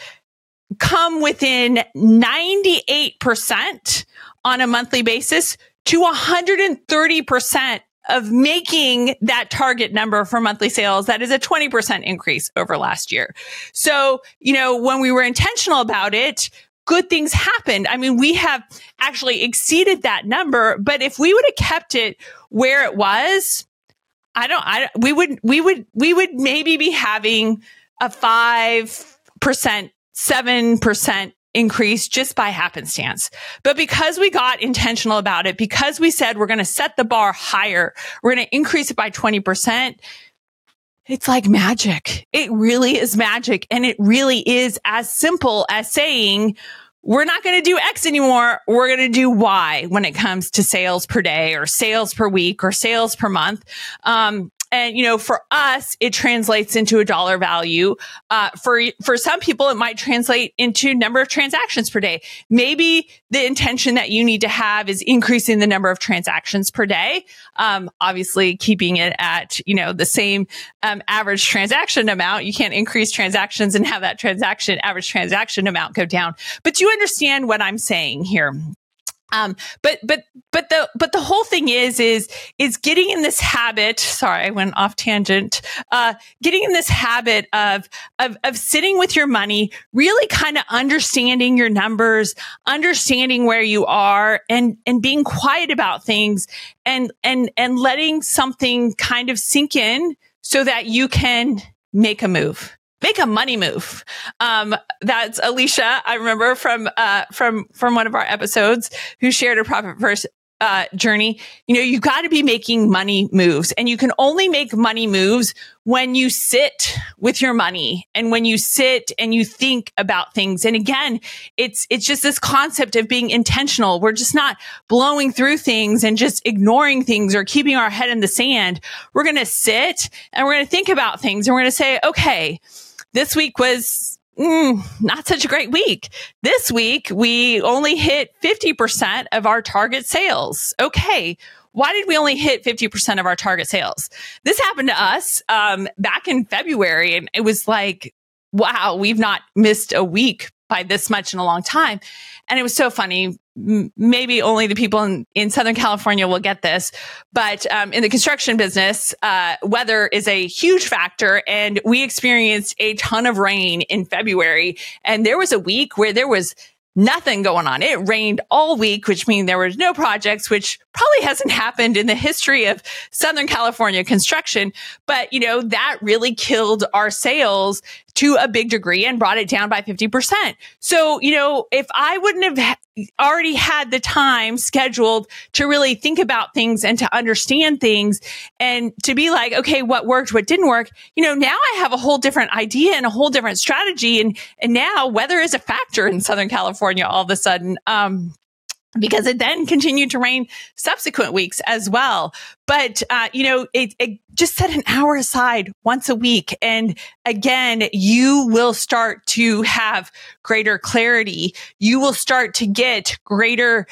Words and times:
come 0.79 1.23
within 1.23 1.85
98% 1.97 4.05
on 4.45 4.61
a 4.61 4.67
monthly 4.67 5.03
basis 5.03 5.57
to 5.87 6.03
130% 6.03 7.81
of 8.11 8.31
making 8.31 9.15
that 9.21 9.51
target 9.51 9.93
number 9.93 10.25
for 10.25 10.41
monthly 10.41 10.69
sales. 10.69 11.07
That 11.07 11.23
is 11.23 11.31
a 11.31 11.39
20% 11.39 12.03
increase 12.03 12.51
over 12.57 12.77
last 12.77 13.13
year. 13.13 13.35
So, 13.73 14.21
you 14.41 14.53
know, 14.53 14.77
when 14.77 15.01
we 15.01 15.13
were 15.13 15.23
intentional 15.23 15.81
about 15.81 16.15
it, 16.15 16.51
good 16.87 17.09
things 17.09 17.33
happened. 17.33 17.87
I 17.89 17.97
mean, 17.97 18.17
we 18.17 18.35
have 18.35 18.63
actually 18.99 19.43
exceeded 19.43 20.03
that 20.03 20.27
number, 20.27 20.77
but 20.79 21.03
if 21.03 21.19
we 21.19 21.33
would 21.33 21.45
have 21.47 21.55
kept 21.55 21.95
it 21.95 22.17
where 22.49 22.85
it 22.85 22.97
was, 22.97 23.67
I 24.35 24.47
don't, 24.47 24.63
I, 24.65 24.89
we 24.99 25.13
would, 25.13 25.39
we 25.43 25.61
would, 25.61 25.87
we 25.95 26.13
would 26.13 26.35
maybe 26.35 26.77
be 26.77 26.91
having 26.91 27.63
a 28.01 28.09
5%, 28.09 29.91
7% 30.15 31.33
increase 31.55 32.09
just 32.09 32.35
by 32.37 32.49
happenstance. 32.49 33.31
But 33.63 33.77
because 33.77 34.19
we 34.19 34.31
got 34.31 34.63
intentional 34.63 35.19
about 35.19 35.47
it, 35.47 35.57
because 35.57 35.99
we 35.99 36.11
said 36.11 36.39
we're 36.39 36.47
going 36.47 36.59
to 36.59 36.65
set 36.65 36.97
the 36.97 37.05
bar 37.05 37.33
higher, 37.33 37.95
we're 38.23 38.35
going 38.35 38.47
to 38.47 38.57
increase 38.57 38.91
it 38.91 38.97
by 38.97 39.11
20%. 39.11 39.99
It's 41.07 41.27
like 41.27 41.49
magic. 41.49 42.29
It 42.33 42.53
really 42.53 42.97
is 42.97 43.17
magic. 43.17 43.67
And 43.71 43.85
it 43.85 43.97
really 43.99 44.49
is 44.49 44.79
as 44.85 45.11
simple 45.11 45.67
as 45.69 45.91
saying, 45.91 46.57
we're 47.03 47.25
not 47.25 47.43
going 47.43 47.57
to 47.57 47.69
do 47.69 47.79
X 47.79 48.07
anymore. 48.07 48.61
We're 48.69 48.89
going 48.95 49.11
to 49.11 49.19
do 49.19 49.31
Y 49.31 49.87
when 49.89 50.05
it 50.05 50.13
comes 50.13 50.51
to 50.53 50.63
sales 50.63 51.07
per 51.07 51.23
day 51.23 51.55
or 51.55 51.67
sales 51.67 52.13
per 52.13 52.29
week 52.29 52.63
or 52.63 52.73
sales 52.73 53.17
per 53.17 53.29
month. 53.29 53.65
Um, 54.05 54.53
and, 54.73 54.97
you 54.97 55.05
know, 55.05 55.19
for 55.19 55.43
us, 55.51 55.97
it 56.01 56.13
translates 56.13 56.77
into 56.77 56.99
a 56.99 57.05
dollar 57.05 57.39
value. 57.39 57.97
Uh, 58.31 58.51
for, 58.51 58.81
for 59.03 59.17
some 59.17 59.41
people, 59.41 59.69
it 59.69 59.77
might 59.77 59.99
translate 59.99 60.55
into 60.59 60.95
number 60.95 61.21
of 61.21 61.29
transactions 61.29 61.91
per 61.91 62.01
day. 62.01 62.23
Maybe 62.49 63.09
the 63.31 63.45
intention 63.45 63.95
that 63.97 64.11
you 64.11 64.25
need 64.25 64.41
to 64.43 64.49
have 64.49 64.89
is 64.89 65.03
increasing 65.03 65.59
the 65.59 65.67
number 65.67 65.91
of 65.91 65.99
transactions 65.99 66.71
per 66.71 66.87
day. 66.87 67.25
Um, 67.57 67.91
obviously 68.01 68.57
keeping 68.57 68.97
it 68.97 69.15
at, 69.19 69.61
you 69.67 69.75
know, 69.75 69.93
the 69.93 70.07
same, 70.07 70.47
um, 70.83 71.03
average 71.09 71.47
transaction 71.47 72.09
amount. 72.09 72.45
You 72.45 72.53
can't 72.53 72.75
increase 72.75 73.11
transactions 73.11 73.75
and 73.75 73.87
have 73.87 74.03
that 74.03 74.19
transaction, 74.19 74.79
average 74.83 75.09
transaction 75.09 75.67
amount 75.67 75.95
go 75.95 76.07
down. 76.07 76.35
But 76.63 76.81
you 76.81 76.89
understand 76.89 77.49
what 77.49 77.61
I'm 77.61 77.79
saying 77.79 78.25
here. 78.25 78.55
Um, 79.33 79.57
but, 79.83 79.99
but, 80.03 80.25
but 80.51 80.69
the, 80.69 80.89
but 80.95 81.13
the 81.13 81.21
whole 81.21 81.45
thing 81.45 81.69
is, 81.69 82.01
is, 82.01 82.29
is 82.59 82.77
getting 82.77 83.11
in 83.11 83.23
this 83.23 83.41
habit. 83.41 84.01
Sorry, 84.01 84.47
I 84.47 84.51
went 84.51 84.77
off 84.77 84.97
tangent. 84.97 85.61
Uh, 85.93 86.15
getting 86.43 86.63
in 86.63 86.73
this 86.73 86.89
habit 86.89 87.47
of, 87.53 87.89
of, 88.19 88.37
of 88.45 88.57
sitting 88.57 88.99
with 88.99 89.15
your 89.15 89.27
money, 89.27 89.71
really 89.93 90.27
kind 90.29 90.59
of 90.59 90.65
understanding 90.71 91.57
your 91.57 91.71
numbers, 91.71 92.35
understanding 92.67 93.47
where 93.47 93.63
you 93.63 93.87
are 93.87 94.41
and, 94.49 94.77
and 94.87 95.03
being 95.03 95.25
quiet 95.25 95.71
about 95.71 96.05
things 96.05 96.47
and, 96.85 97.13
and, 97.23 97.51
and 97.57 97.79
letting 97.79 98.23
something 98.23 98.95
kind 98.95 99.31
of 99.31 99.39
sink 99.39 99.77
in 99.77 100.17
so 100.43 100.65
that 100.65 100.87
you 100.87 101.09
can 101.09 101.61
make 101.93 102.23
a 102.23 102.29
move 102.29 102.77
make 103.03 103.19
a 103.19 103.27
money 103.27 103.57
move. 103.57 104.05
Um, 104.41 104.75
that's 105.01 105.41
Alicia. 105.43 106.03
I 106.05 106.15
remember 106.15 106.55
from, 106.55 106.89
uh, 106.97 107.25
from, 107.33 107.67
from 107.73 107.95
one 107.95 108.07
of 108.07 108.15
our 108.15 108.25
episodes 108.25 108.91
who 109.21 109.31
shared 109.31 109.59
a 109.59 109.65
profit 109.65 109.99
first 109.99 110.27
uh, 110.61 110.85
journey, 110.95 111.41
you 111.67 111.75
know, 111.75 111.81
you 111.81 111.99
got 111.99 112.23
to 112.23 112.29
be 112.29 112.43
making 112.43 112.91
money 112.91 113.29
moves 113.33 113.73
and 113.73 113.89
you 113.89 113.97
can 113.97 114.13
only 114.19 114.49
make 114.49 114.75
money 114.75 115.07
moves 115.07 115.55
when 115.85 116.15
you 116.15 116.29
sit 116.29 116.95
with 117.19 117.41
your 117.41 117.55
money 117.55 118.07
and 118.15 118.31
when 118.31 118.45
you 118.45 118.59
sit 118.59 119.11
and 119.19 119.33
you 119.33 119.45
think 119.45 119.91
about 119.97 120.35
things. 120.35 120.67
And 120.67 120.77
again, 120.77 121.21
it's, 121.57 121.87
it's 121.89 122.05
just 122.05 122.23
this 122.23 122.39
concept 122.39 122.95
of 122.95 123.09
being 123.09 123.31
intentional. 123.31 124.01
We're 124.01 124.13
just 124.13 124.35
not 124.35 124.59
blowing 124.89 125.33
through 125.33 125.57
things 125.57 126.05
and 126.05 126.19
just 126.19 126.47
ignoring 126.47 127.05
things 127.05 127.35
or 127.35 127.45
keeping 127.45 127.77
our 127.77 127.91
head 127.91 128.11
in 128.11 128.21
the 128.21 128.29
sand. 128.29 128.81
We're 129.15 129.25
going 129.25 129.37
to 129.37 129.47
sit 129.47 130.11
and 130.33 130.47
we're 130.47 130.55
going 130.55 130.67
to 130.67 130.71
think 130.71 130.91
about 130.91 131.21
things 131.21 131.49
and 131.49 131.55
we're 131.55 131.61
going 131.61 131.71
to 131.71 131.77
say, 131.77 131.99
okay, 132.05 132.61
this 133.13 133.35
week 133.35 133.59
was 133.59 134.19
mm, 134.39 134.83
not 135.03 135.27
such 135.27 135.45
a 135.45 135.49
great 135.49 135.71
week. 135.71 136.09
This 136.43 136.71
week, 136.71 137.09
we 137.13 137.61
only 137.63 137.97
hit 137.97 138.31
50% 138.43 139.27
of 139.33 139.47
our 139.47 139.63
target 139.63 140.07
sales. 140.07 140.75
Okay. 140.81 141.37
Why 141.73 141.93
did 141.93 142.09
we 142.09 142.17
only 142.17 142.37
hit 142.37 142.65
50% 142.65 143.21
of 143.21 143.27
our 143.27 143.37
target 143.37 143.69
sales? 143.69 144.11
This 144.45 144.59
happened 144.59 144.89
to 144.89 145.03
us 145.03 145.41
um, 145.49 145.89
back 145.99 146.27
in 146.27 146.45
February, 146.45 147.15
and 147.17 147.31
it 147.33 147.43
was 147.43 147.69
like, 147.69 148.13
wow, 148.53 148.97
we've 148.97 149.19
not 149.19 149.43
missed 149.55 149.93
a 149.93 150.03
week 150.03 150.51
by 150.71 150.85
this 150.85 151.11
much 151.11 151.35
in 151.35 151.39
a 151.39 151.45
long 151.45 151.63
time. 151.63 152.01
And 152.49 152.59
it 152.59 152.63
was 152.63 152.75
so 152.75 152.89
funny. 152.89 153.39
maybe 153.55 154.41
only 154.41 154.67
the 154.67 154.75
people 154.75 155.03
in, 155.03 155.27
in 155.35 155.51
Southern 155.51 155.75
California 155.75 156.27
will 156.27 156.39
get 156.39 156.63
this, 156.63 156.93
but 157.33 157.71
um, 157.71 157.93
in 157.93 158.03
the 158.03 158.09
construction 158.09 158.57
business, 158.57 159.15
uh, 159.23 159.57
weather 159.63 160.07
is 160.07 160.27
a 160.27 160.47
huge 160.47 160.87
factor. 160.87 161.43
And 161.47 161.81
we 161.85 162.03
experienced 162.03 162.75
a 162.79 162.95
ton 162.95 163.27
of 163.27 163.37
rain 163.37 163.83
in 163.83 164.07
February. 164.07 164.79
And 165.05 165.27
there 165.27 165.37
was 165.37 165.53
a 165.53 165.59
week 165.59 165.99
where 165.99 166.15
there 166.15 166.29
was 166.29 166.55
nothing 166.97 167.43
going 167.43 167.67
on. 167.67 167.83
It 167.83 168.09
rained 168.09 168.41
all 168.51 168.77
week, 168.77 169.07
which 169.07 169.29
means 169.29 169.47
there 169.47 169.59
was 169.59 169.77
no 169.77 169.93
projects, 169.93 170.51
which 170.51 170.79
probably 170.93 171.23
hasn't 171.23 171.51
happened 171.51 171.97
in 171.97 172.07
the 172.07 172.15
history 172.15 172.67
of 172.67 172.83
Southern 173.11 173.47
California 173.47 174.05
construction. 174.05 174.73
But, 175.07 175.33
you 175.33 175.41
know, 175.41 175.63
that 175.63 175.99
really 176.03 176.35
killed 176.35 176.85
our 176.93 177.11
sales 177.11 177.83
to 178.15 178.37
a 178.41 178.49
big 178.49 178.71
degree 178.71 179.07
and 179.07 179.19
brought 179.19 179.39
it 179.39 179.49
down 179.49 179.69
by 179.69 179.83
50%. 179.83 180.57
So, 180.81 181.21
you 181.21 181.33
know, 181.33 181.67
if 181.71 181.87
I 181.95 182.19
wouldn't 182.19 182.45
have 182.45 182.77
already 183.19 183.55
had 183.55 183.91
the 183.91 184.01
time 184.01 184.59
scheduled 184.59 185.27
to 185.53 185.67
really 185.67 185.95
think 185.95 186.19
about 186.19 186.55
things 186.55 186.85
and 186.85 186.99
to 186.99 187.15
understand 187.15 187.81
things 187.81 188.21
and 188.59 188.93
to 189.05 189.15
be 189.15 189.31
like, 189.31 189.53
okay, 189.53 189.83
what 189.83 190.07
worked, 190.07 190.33
what 190.33 190.47
didn't 190.47 190.69
work, 190.69 190.91
you 191.17 191.23
know, 191.23 191.35
now 191.35 191.57
I 191.57 191.77
have 191.79 191.93
a 191.93 191.97
whole 191.97 192.19
different 192.19 192.55
idea 192.55 192.95
and 192.95 193.07
a 193.07 193.11
whole 193.11 193.31
different 193.31 193.59
strategy. 193.59 194.21
And, 194.21 194.37
and 194.59 194.73
now 194.73 195.07
weather 195.07 195.39
is 195.39 195.55
a 195.55 195.59
factor 195.59 196.07
in 196.07 196.21
Southern 196.21 196.49
California 196.49 197.05
all 197.07 197.23
of 197.23 197.31
a 197.31 197.37
sudden. 197.37 197.79
Um, 197.87 198.35
because 198.99 199.27
it 199.27 199.39
then 199.39 199.67
continued 199.67 200.11
to 200.11 200.19
rain 200.19 200.49
subsequent 200.75 201.33
weeks 201.33 201.61
as 201.67 201.89
well. 201.89 202.35
But, 202.67 203.03
uh, 203.09 203.29
you 203.33 203.45
know, 203.45 203.67
it, 203.73 203.95
it, 203.99 204.19
just 204.35 204.57
set 204.57 204.71
an 204.71 204.83
hour 204.87 205.17
aside 205.17 205.73
once 205.85 206.09
a 206.09 206.15
week. 206.15 206.57
And 206.61 206.99
again, 207.25 207.89
you 207.93 208.49
will 208.49 208.75
start 208.75 209.25
to 209.27 209.63
have 209.63 210.11
greater 210.43 210.79
clarity. 210.79 211.55
You 211.79 212.01
will 212.01 212.13
start 212.13 212.55
to 212.55 212.67
get 212.67 213.19
greater 213.25 213.87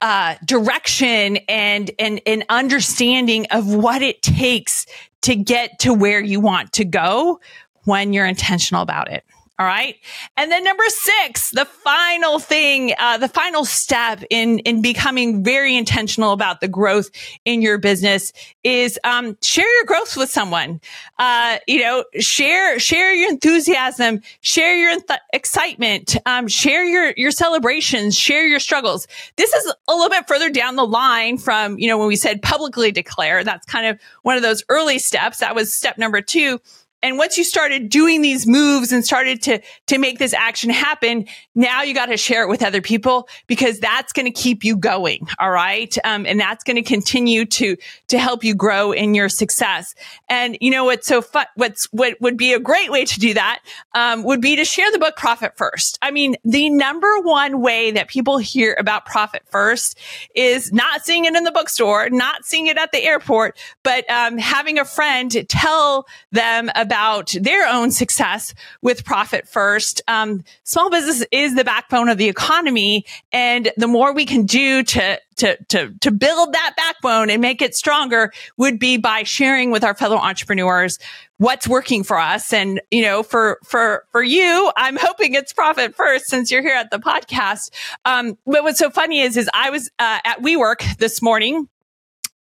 uh, 0.00 0.34
direction 0.44 1.38
and, 1.48 1.90
and, 1.98 2.20
and 2.26 2.44
understanding 2.48 3.46
of 3.50 3.72
what 3.72 4.02
it 4.02 4.22
takes 4.22 4.86
to 5.22 5.36
get 5.36 5.78
to 5.80 5.94
where 5.94 6.20
you 6.20 6.40
want 6.40 6.72
to 6.74 6.84
go 6.84 7.40
when 7.84 8.12
you're 8.12 8.26
intentional 8.26 8.82
about 8.82 9.10
it. 9.10 9.24
All 9.58 9.66
right. 9.66 9.96
And 10.36 10.50
then 10.50 10.64
number 10.64 10.82
six, 10.88 11.50
the 11.50 11.66
final 11.66 12.38
thing, 12.38 12.94
uh, 12.98 13.18
the 13.18 13.28
final 13.28 13.64
step 13.64 14.24
in, 14.30 14.60
in 14.60 14.80
becoming 14.80 15.44
very 15.44 15.76
intentional 15.76 16.32
about 16.32 16.60
the 16.60 16.68
growth 16.68 17.10
in 17.44 17.60
your 17.60 17.76
business 17.78 18.32
is, 18.64 18.98
um, 19.04 19.36
share 19.42 19.70
your 19.76 19.84
growth 19.84 20.16
with 20.16 20.30
someone. 20.30 20.80
Uh, 21.18 21.58
you 21.68 21.80
know, 21.80 22.04
share, 22.18 22.78
share 22.78 23.14
your 23.14 23.30
enthusiasm, 23.30 24.22
share 24.40 24.74
your 24.74 24.98
th- 24.98 25.20
excitement, 25.34 26.16
um, 26.24 26.48
share 26.48 26.84
your, 26.84 27.12
your 27.16 27.30
celebrations, 27.30 28.18
share 28.18 28.46
your 28.46 28.58
struggles. 28.58 29.06
This 29.36 29.52
is 29.52 29.72
a 29.86 29.92
little 29.92 30.10
bit 30.10 30.26
further 30.26 30.48
down 30.48 30.76
the 30.76 30.86
line 30.86 31.36
from, 31.36 31.78
you 31.78 31.88
know, 31.88 31.98
when 31.98 32.08
we 32.08 32.16
said 32.16 32.42
publicly 32.42 32.90
declare, 32.90 33.44
that's 33.44 33.66
kind 33.66 33.86
of 33.86 34.00
one 34.22 34.36
of 34.36 34.42
those 34.42 34.64
early 34.70 34.98
steps. 34.98 35.38
That 35.38 35.54
was 35.54 35.72
step 35.72 35.98
number 35.98 36.22
two 36.22 36.58
and 37.02 37.18
once 37.18 37.36
you 37.36 37.44
started 37.44 37.88
doing 37.88 38.22
these 38.22 38.46
moves 38.46 38.92
and 38.92 39.04
started 39.04 39.42
to, 39.42 39.60
to 39.88 39.98
make 39.98 40.18
this 40.18 40.32
action 40.32 40.70
happen, 40.70 41.26
now 41.54 41.82
you 41.82 41.94
got 41.94 42.06
to 42.06 42.16
share 42.16 42.44
it 42.44 42.48
with 42.48 42.62
other 42.62 42.80
people 42.80 43.28
because 43.48 43.80
that's 43.80 44.12
going 44.12 44.26
to 44.26 44.30
keep 44.30 44.62
you 44.62 44.76
going. 44.76 45.26
All 45.38 45.50
right. 45.50 45.96
Um, 46.04 46.26
and 46.26 46.38
that's 46.38 46.62
going 46.62 46.76
to 46.76 46.82
continue 46.82 47.44
to, 47.46 47.76
to 48.08 48.18
help 48.18 48.44
you 48.44 48.54
grow 48.54 48.92
in 48.92 49.14
your 49.14 49.28
success. 49.28 49.94
And 50.28 50.56
you 50.60 50.70
know, 50.70 50.84
what's 50.84 51.06
so 51.06 51.22
fun, 51.22 51.46
what's, 51.56 51.86
what 51.86 52.20
would 52.20 52.36
be 52.36 52.52
a 52.52 52.60
great 52.60 52.90
way 52.90 53.04
to 53.04 53.18
do 53.18 53.34
that, 53.34 53.60
um, 53.94 54.22
would 54.22 54.40
be 54.40 54.56
to 54.56 54.64
share 54.64 54.90
the 54.92 54.98
book 54.98 55.16
Profit 55.16 55.56
First. 55.56 55.98
I 56.02 56.12
mean, 56.12 56.36
the 56.44 56.70
number 56.70 57.20
one 57.20 57.60
way 57.60 57.90
that 57.90 58.08
people 58.08 58.38
hear 58.38 58.76
about 58.78 59.06
Profit 59.06 59.42
First 59.50 59.98
is 60.36 60.72
not 60.72 61.04
seeing 61.04 61.24
it 61.24 61.34
in 61.34 61.44
the 61.44 61.50
bookstore, 61.50 62.10
not 62.10 62.44
seeing 62.44 62.68
it 62.68 62.78
at 62.78 62.92
the 62.92 63.02
airport, 63.02 63.58
but, 63.82 64.08
um, 64.08 64.38
having 64.38 64.78
a 64.78 64.84
friend 64.84 65.34
tell 65.48 66.06
them 66.30 66.70
about 66.76 66.91
about 66.92 67.32
their 67.40 67.66
own 67.66 67.90
success 67.90 68.52
with 68.82 69.02
profit 69.02 69.48
first. 69.48 70.02
Um, 70.08 70.44
small 70.64 70.90
business 70.90 71.24
is 71.32 71.54
the 71.54 71.64
backbone 71.64 72.10
of 72.10 72.18
the 72.18 72.28
economy. 72.28 73.06
And 73.32 73.72
the 73.78 73.86
more 73.86 74.12
we 74.12 74.26
can 74.26 74.44
do 74.44 74.82
to, 74.82 75.18
to, 75.36 75.56
to, 75.70 75.94
to 76.00 76.10
build 76.10 76.52
that 76.52 76.74
backbone 76.76 77.30
and 77.30 77.40
make 77.40 77.62
it 77.62 77.74
stronger 77.74 78.30
would 78.58 78.78
be 78.78 78.98
by 78.98 79.22
sharing 79.22 79.70
with 79.70 79.84
our 79.84 79.94
fellow 79.94 80.16
entrepreneurs 80.16 80.98
what's 81.38 81.66
working 81.66 82.04
for 82.04 82.18
us. 82.18 82.52
And, 82.52 82.78
you 82.90 83.02
know, 83.02 83.22
for, 83.22 83.58
for, 83.64 84.04
for 84.12 84.22
you, 84.22 84.70
I'm 84.76 84.98
hoping 85.00 85.32
it's 85.32 85.54
profit 85.54 85.94
first 85.94 86.26
since 86.26 86.50
you're 86.50 86.60
here 86.60 86.76
at 86.76 86.90
the 86.90 86.98
podcast. 86.98 87.70
Um, 88.04 88.36
but 88.44 88.64
what's 88.64 88.78
so 88.78 88.90
funny 88.90 89.22
is, 89.22 89.38
is 89.38 89.48
I 89.54 89.70
was, 89.70 89.90
uh, 89.98 90.18
at 90.24 90.42
WeWork 90.42 90.98
this 90.98 91.22
morning 91.22 91.68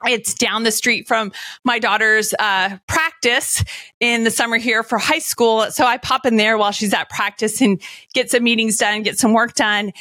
it's 0.06 0.34
down 0.34 0.64
the 0.64 0.72
street 0.72 1.08
from 1.08 1.32
my 1.64 1.80
daughter's 1.80 2.34
uh, 2.40 2.78
practice 2.88 3.64
in 4.00 4.24
the 4.24 4.32
summer 4.32 4.58
here 4.58 4.84
for 4.84 4.98
high 4.98 5.20
school. 5.20 5.70
So 5.72 5.86
I 5.86 5.98
pop 5.98 6.26
in 6.26 6.38
there 6.38 6.58
while 6.58 6.72
she's 6.72 6.94
at 6.94 7.10
practice 7.10 7.62
and 7.62 7.82
get 8.14 8.32
some 8.32 8.44
meetings 8.44 8.78
done, 8.78 9.04
get 9.04 9.18
some 9.18 9.34
work 9.34 9.54
done. 9.54 9.92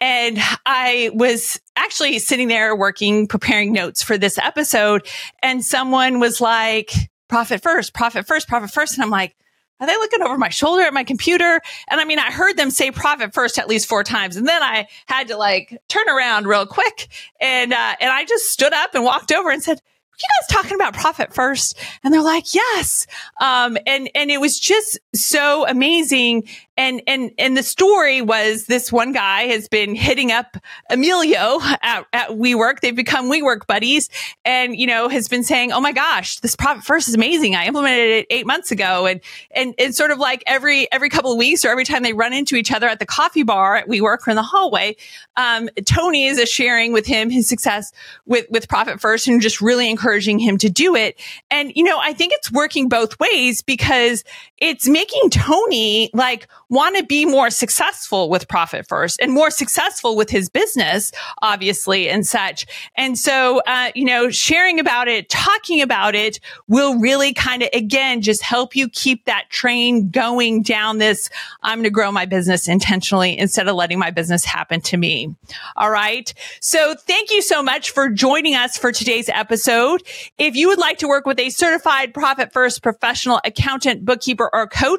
And 0.00 0.38
I 0.64 1.10
was 1.12 1.60
actually 1.76 2.18
sitting 2.20 2.48
there 2.48 2.74
working, 2.74 3.26
preparing 3.26 3.72
notes 3.72 4.02
for 4.02 4.16
this 4.16 4.38
episode. 4.38 5.06
And 5.42 5.62
someone 5.64 6.20
was 6.20 6.40
like, 6.40 6.92
profit 7.28 7.62
first, 7.62 7.92
profit 7.94 8.26
first, 8.26 8.48
profit 8.48 8.70
first. 8.70 8.94
And 8.94 9.04
I'm 9.04 9.10
like, 9.10 9.36
are 9.80 9.86
they 9.86 9.96
looking 9.96 10.22
over 10.22 10.36
my 10.36 10.50
shoulder 10.50 10.82
at 10.82 10.92
my 10.92 11.04
computer? 11.04 11.60
And 11.88 12.00
I 12.00 12.04
mean, 12.04 12.18
I 12.18 12.30
heard 12.30 12.56
them 12.56 12.70
say 12.70 12.90
profit 12.90 13.32
first 13.32 13.58
at 13.58 13.68
least 13.68 13.88
four 13.88 14.04
times. 14.04 14.36
And 14.36 14.46
then 14.46 14.62
I 14.62 14.86
had 15.06 15.28
to 15.28 15.36
like 15.36 15.80
turn 15.88 16.08
around 16.08 16.46
real 16.46 16.66
quick. 16.66 17.08
And, 17.40 17.72
uh, 17.72 17.94
and 18.00 18.10
I 18.10 18.24
just 18.24 18.50
stood 18.50 18.72
up 18.72 18.94
and 18.94 19.04
walked 19.04 19.32
over 19.32 19.50
and 19.50 19.62
said, 19.62 19.80
you 20.20 20.28
guys 20.40 20.62
talking 20.62 20.74
about 20.74 20.94
profit 20.94 21.32
first? 21.32 21.78
And 22.04 22.12
they're 22.12 22.22
like, 22.22 22.54
yes. 22.54 23.06
Um, 23.40 23.78
and, 23.86 24.10
and 24.14 24.30
it 24.30 24.40
was 24.40 24.60
just 24.60 24.98
so 25.14 25.66
amazing. 25.66 26.48
And, 26.76 27.02
and, 27.06 27.32
and 27.36 27.56
the 27.56 27.62
story 27.62 28.22
was 28.22 28.66
this 28.66 28.90
one 28.90 29.12
guy 29.12 29.42
has 29.42 29.68
been 29.68 29.94
hitting 29.94 30.32
up 30.32 30.56
Emilio 30.88 31.58
at, 31.82 32.06
at 32.12 32.28
WeWork. 32.30 32.80
They've 32.80 32.94
become 32.96 33.30
WeWork 33.30 33.66
buddies 33.66 34.08
and, 34.44 34.74
you 34.76 34.86
know, 34.86 35.08
has 35.08 35.28
been 35.28 35.42
saying, 35.42 35.72
Oh 35.72 35.80
my 35.80 35.92
gosh, 35.92 36.38
this 36.38 36.56
profit 36.56 36.84
first 36.84 37.08
is 37.08 37.14
amazing. 37.14 37.54
I 37.54 37.66
implemented 37.66 38.10
it 38.10 38.26
eight 38.30 38.46
months 38.46 38.70
ago. 38.70 39.06
And, 39.06 39.20
and 39.50 39.74
it's 39.78 39.96
sort 39.96 40.10
of 40.10 40.18
like 40.18 40.42
every, 40.46 40.90
every 40.92 41.10
couple 41.10 41.32
of 41.32 41.38
weeks 41.38 41.64
or 41.64 41.68
every 41.68 41.84
time 41.84 42.02
they 42.02 42.12
run 42.12 42.32
into 42.32 42.56
each 42.56 42.72
other 42.72 42.88
at 42.88 42.98
the 42.98 43.06
coffee 43.06 43.42
bar 43.42 43.76
at 43.76 43.88
WeWork 43.88 44.26
or 44.26 44.30
in 44.30 44.36
the 44.36 44.42
hallway, 44.42 44.96
um, 45.36 45.68
Tony 45.84 46.26
is 46.26 46.40
sharing 46.48 46.92
with 46.92 47.06
him 47.06 47.30
his 47.30 47.48
success 47.48 47.92
with, 48.26 48.46
with 48.50 48.68
profit 48.68 49.00
first 49.00 49.28
and 49.28 49.42
just 49.42 49.60
really 49.60 49.90
encouraging 49.90 50.38
him 50.38 50.56
to 50.58 50.70
do 50.70 50.94
it. 50.94 51.20
And, 51.50 51.72
you 51.74 51.84
know, 51.84 51.98
I 52.00 52.12
think 52.12 52.32
it's 52.32 52.50
working 52.50 52.88
both 52.88 53.18
ways 53.18 53.60
because 53.60 54.24
it's 54.58 54.86
making 55.00 55.30
Tony 55.30 56.10
like, 56.12 56.46
want 56.68 56.96
to 56.96 57.02
be 57.02 57.24
more 57.24 57.48
successful 57.50 58.28
with 58.28 58.46
profit 58.46 58.86
first 58.86 59.18
and 59.20 59.32
more 59.32 59.50
successful 59.50 60.14
with 60.14 60.28
his 60.28 60.48
business, 60.50 61.10
obviously, 61.42 62.08
and 62.08 62.26
such. 62.26 62.66
And 62.96 63.18
so, 63.18 63.62
uh, 63.66 63.90
you 63.94 64.04
know, 64.04 64.30
sharing 64.30 64.78
about 64.78 65.08
it, 65.08 65.28
talking 65.30 65.80
about 65.80 66.14
it 66.14 66.38
will 66.68 66.98
really 66.98 67.32
kind 67.32 67.62
of, 67.62 67.70
again, 67.72 68.20
just 68.20 68.42
help 68.42 68.76
you 68.76 68.88
keep 68.90 69.24
that 69.24 69.48
train 69.48 70.10
going 70.10 70.62
down 70.62 70.98
this. 70.98 71.30
I'm 71.62 71.78
going 71.78 71.84
to 71.84 71.90
grow 71.90 72.12
my 72.12 72.26
business 72.26 72.68
intentionally 72.68 73.38
instead 73.38 73.66
of 73.68 73.76
letting 73.76 73.98
my 73.98 74.10
business 74.10 74.44
happen 74.44 74.82
to 74.82 74.96
me. 74.98 75.34
All 75.76 75.90
right. 75.90 76.32
So 76.60 76.94
thank 76.94 77.30
you 77.30 77.40
so 77.40 77.62
much 77.62 77.90
for 77.90 78.10
joining 78.10 78.54
us 78.54 78.76
for 78.76 78.92
today's 78.92 79.30
episode. 79.30 80.02
If 80.36 80.56
you 80.56 80.68
would 80.68 80.78
like 80.78 80.98
to 80.98 81.08
work 81.08 81.26
with 81.26 81.40
a 81.40 81.48
certified 81.50 82.12
profit 82.12 82.52
first 82.52 82.82
professional 82.82 83.40
accountant, 83.44 84.04
bookkeeper, 84.04 84.50
or 84.52 84.66
coach, 84.68 84.89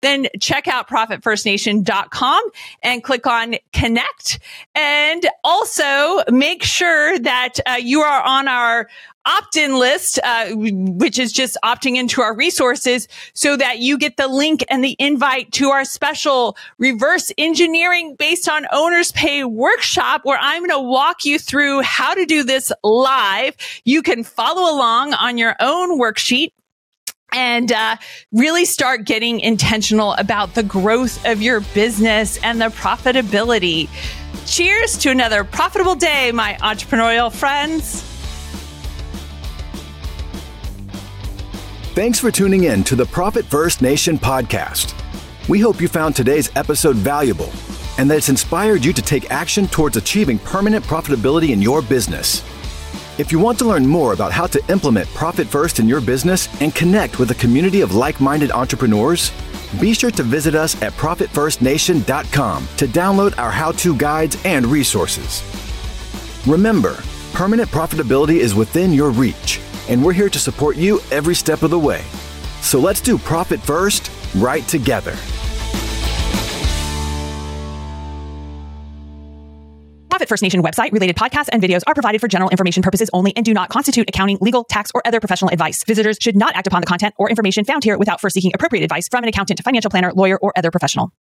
then 0.00 0.26
check 0.40 0.66
out 0.66 0.88
profit 0.88 1.10
profitfirstnation.com 1.10 2.42
and 2.82 3.02
click 3.02 3.26
on 3.26 3.56
connect. 3.72 4.38
And 4.74 5.26
also 5.44 6.22
make 6.30 6.62
sure 6.62 7.18
that 7.18 7.54
uh, 7.66 7.76
you 7.80 8.00
are 8.00 8.22
on 8.22 8.48
our 8.48 8.88
opt-in 9.26 9.78
list, 9.78 10.18
uh, 10.24 10.48
which 10.54 11.18
is 11.18 11.30
just 11.30 11.56
opting 11.62 11.96
into 11.96 12.22
our 12.22 12.34
resources 12.34 13.06
so 13.34 13.56
that 13.56 13.78
you 13.78 13.98
get 13.98 14.16
the 14.16 14.26
link 14.26 14.64
and 14.70 14.82
the 14.82 14.96
invite 14.98 15.52
to 15.52 15.68
our 15.68 15.84
special 15.84 16.56
reverse 16.78 17.30
engineering 17.36 18.16
based 18.18 18.48
on 18.48 18.66
owners 18.72 19.12
pay 19.12 19.44
workshop 19.44 20.22
where 20.24 20.38
I'm 20.40 20.66
going 20.66 20.70
to 20.70 20.88
walk 20.88 21.26
you 21.26 21.38
through 21.38 21.82
how 21.82 22.14
to 22.14 22.24
do 22.24 22.42
this 22.42 22.72
live. 22.82 23.56
You 23.84 24.02
can 24.02 24.24
follow 24.24 24.74
along 24.74 25.12
on 25.12 25.36
your 25.36 25.54
own 25.60 26.00
worksheet 26.00 26.52
and 27.32 27.72
uh, 27.72 27.96
really 28.32 28.64
start 28.64 29.04
getting 29.04 29.40
intentional 29.40 30.14
about 30.14 30.54
the 30.54 30.62
growth 30.62 31.24
of 31.26 31.42
your 31.42 31.60
business 31.74 32.38
and 32.42 32.60
the 32.60 32.66
profitability. 32.66 33.88
Cheers 34.46 34.98
to 34.98 35.10
another 35.10 35.44
profitable 35.44 35.94
day, 35.94 36.32
my 36.32 36.56
entrepreneurial 36.60 37.32
friends. 37.32 38.02
Thanks 41.94 42.18
for 42.20 42.30
tuning 42.30 42.64
in 42.64 42.84
to 42.84 42.96
the 42.96 43.04
Profit 43.04 43.44
First 43.44 43.82
Nation 43.82 44.16
podcast. 44.16 44.94
We 45.48 45.58
hope 45.58 45.80
you 45.80 45.88
found 45.88 46.14
today's 46.14 46.50
episode 46.54 46.96
valuable 46.96 47.50
and 47.98 48.08
that 48.10 48.16
it's 48.16 48.28
inspired 48.28 48.84
you 48.84 48.92
to 48.92 49.02
take 49.02 49.30
action 49.30 49.66
towards 49.66 49.96
achieving 49.96 50.38
permanent 50.38 50.84
profitability 50.84 51.50
in 51.50 51.60
your 51.60 51.82
business. 51.82 52.42
If 53.20 53.30
you 53.30 53.38
want 53.38 53.58
to 53.58 53.66
learn 53.66 53.86
more 53.86 54.14
about 54.14 54.32
how 54.32 54.46
to 54.46 54.72
implement 54.72 55.06
Profit 55.10 55.46
First 55.46 55.78
in 55.78 55.86
your 55.86 56.00
business 56.00 56.48
and 56.62 56.74
connect 56.74 57.18
with 57.18 57.30
a 57.30 57.34
community 57.34 57.82
of 57.82 57.94
like 57.94 58.18
minded 58.18 58.50
entrepreneurs, 58.50 59.30
be 59.78 59.92
sure 59.92 60.10
to 60.12 60.22
visit 60.22 60.54
us 60.54 60.80
at 60.80 60.94
ProfitFirstNation.com 60.94 62.68
to 62.78 62.86
download 62.86 63.38
our 63.38 63.50
how 63.50 63.72
to 63.72 63.94
guides 63.94 64.38
and 64.46 64.64
resources. 64.64 65.42
Remember, 66.46 66.96
permanent 67.34 67.68
profitability 67.68 68.36
is 68.36 68.54
within 68.54 68.90
your 68.90 69.10
reach, 69.10 69.60
and 69.90 70.02
we're 70.02 70.14
here 70.14 70.30
to 70.30 70.38
support 70.38 70.78
you 70.78 70.98
every 71.10 71.34
step 71.34 71.62
of 71.62 71.68
the 71.68 71.78
way. 71.78 72.02
So 72.62 72.80
let's 72.80 73.02
do 73.02 73.18
Profit 73.18 73.60
First 73.60 74.10
right 74.34 74.66
together. 74.66 75.14
First 80.30 80.44
Nation 80.44 80.62
website 80.62 80.92
related 80.92 81.16
podcasts 81.16 81.48
and 81.50 81.60
videos 81.60 81.82
are 81.88 81.92
provided 81.92 82.20
for 82.20 82.28
general 82.28 82.50
information 82.50 82.84
purposes 82.84 83.10
only 83.12 83.32
and 83.34 83.44
do 83.44 83.52
not 83.52 83.68
constitute 83.68 84.08
accounting, 84.08 84.38
legal, 84.40 84.62
tax, 84.62 84.92
or 84.94 85.02
other 85.04 85.18
professional 85.18 85.50
advice. 85.50 85.82
Visitors 85.82 86.18
should 86.20 86.36
not 86.36 86.54
act 86.54 86.68
upon 86.68 86.82
the 86.82 86.86
content 86.86 87.16
or 87.18 87.28
information 87.28 87.64
found 87.64 87.82
here 87.82 87.98
without 87.98 88.20
first 88.20 88.34
seeking 88.34 88.52
appropriate 88.54 88.84
advice 88.84 89.08
from 89.10 89.24
an 89.24 89.28
accountant, 89.28 89.60
financial 89.64 89.90
planner, 89.90 90.12
lawyer, 90.14 90.38
or 90.40 90.52
other 90.56 90.70
professional. 90.70 91.12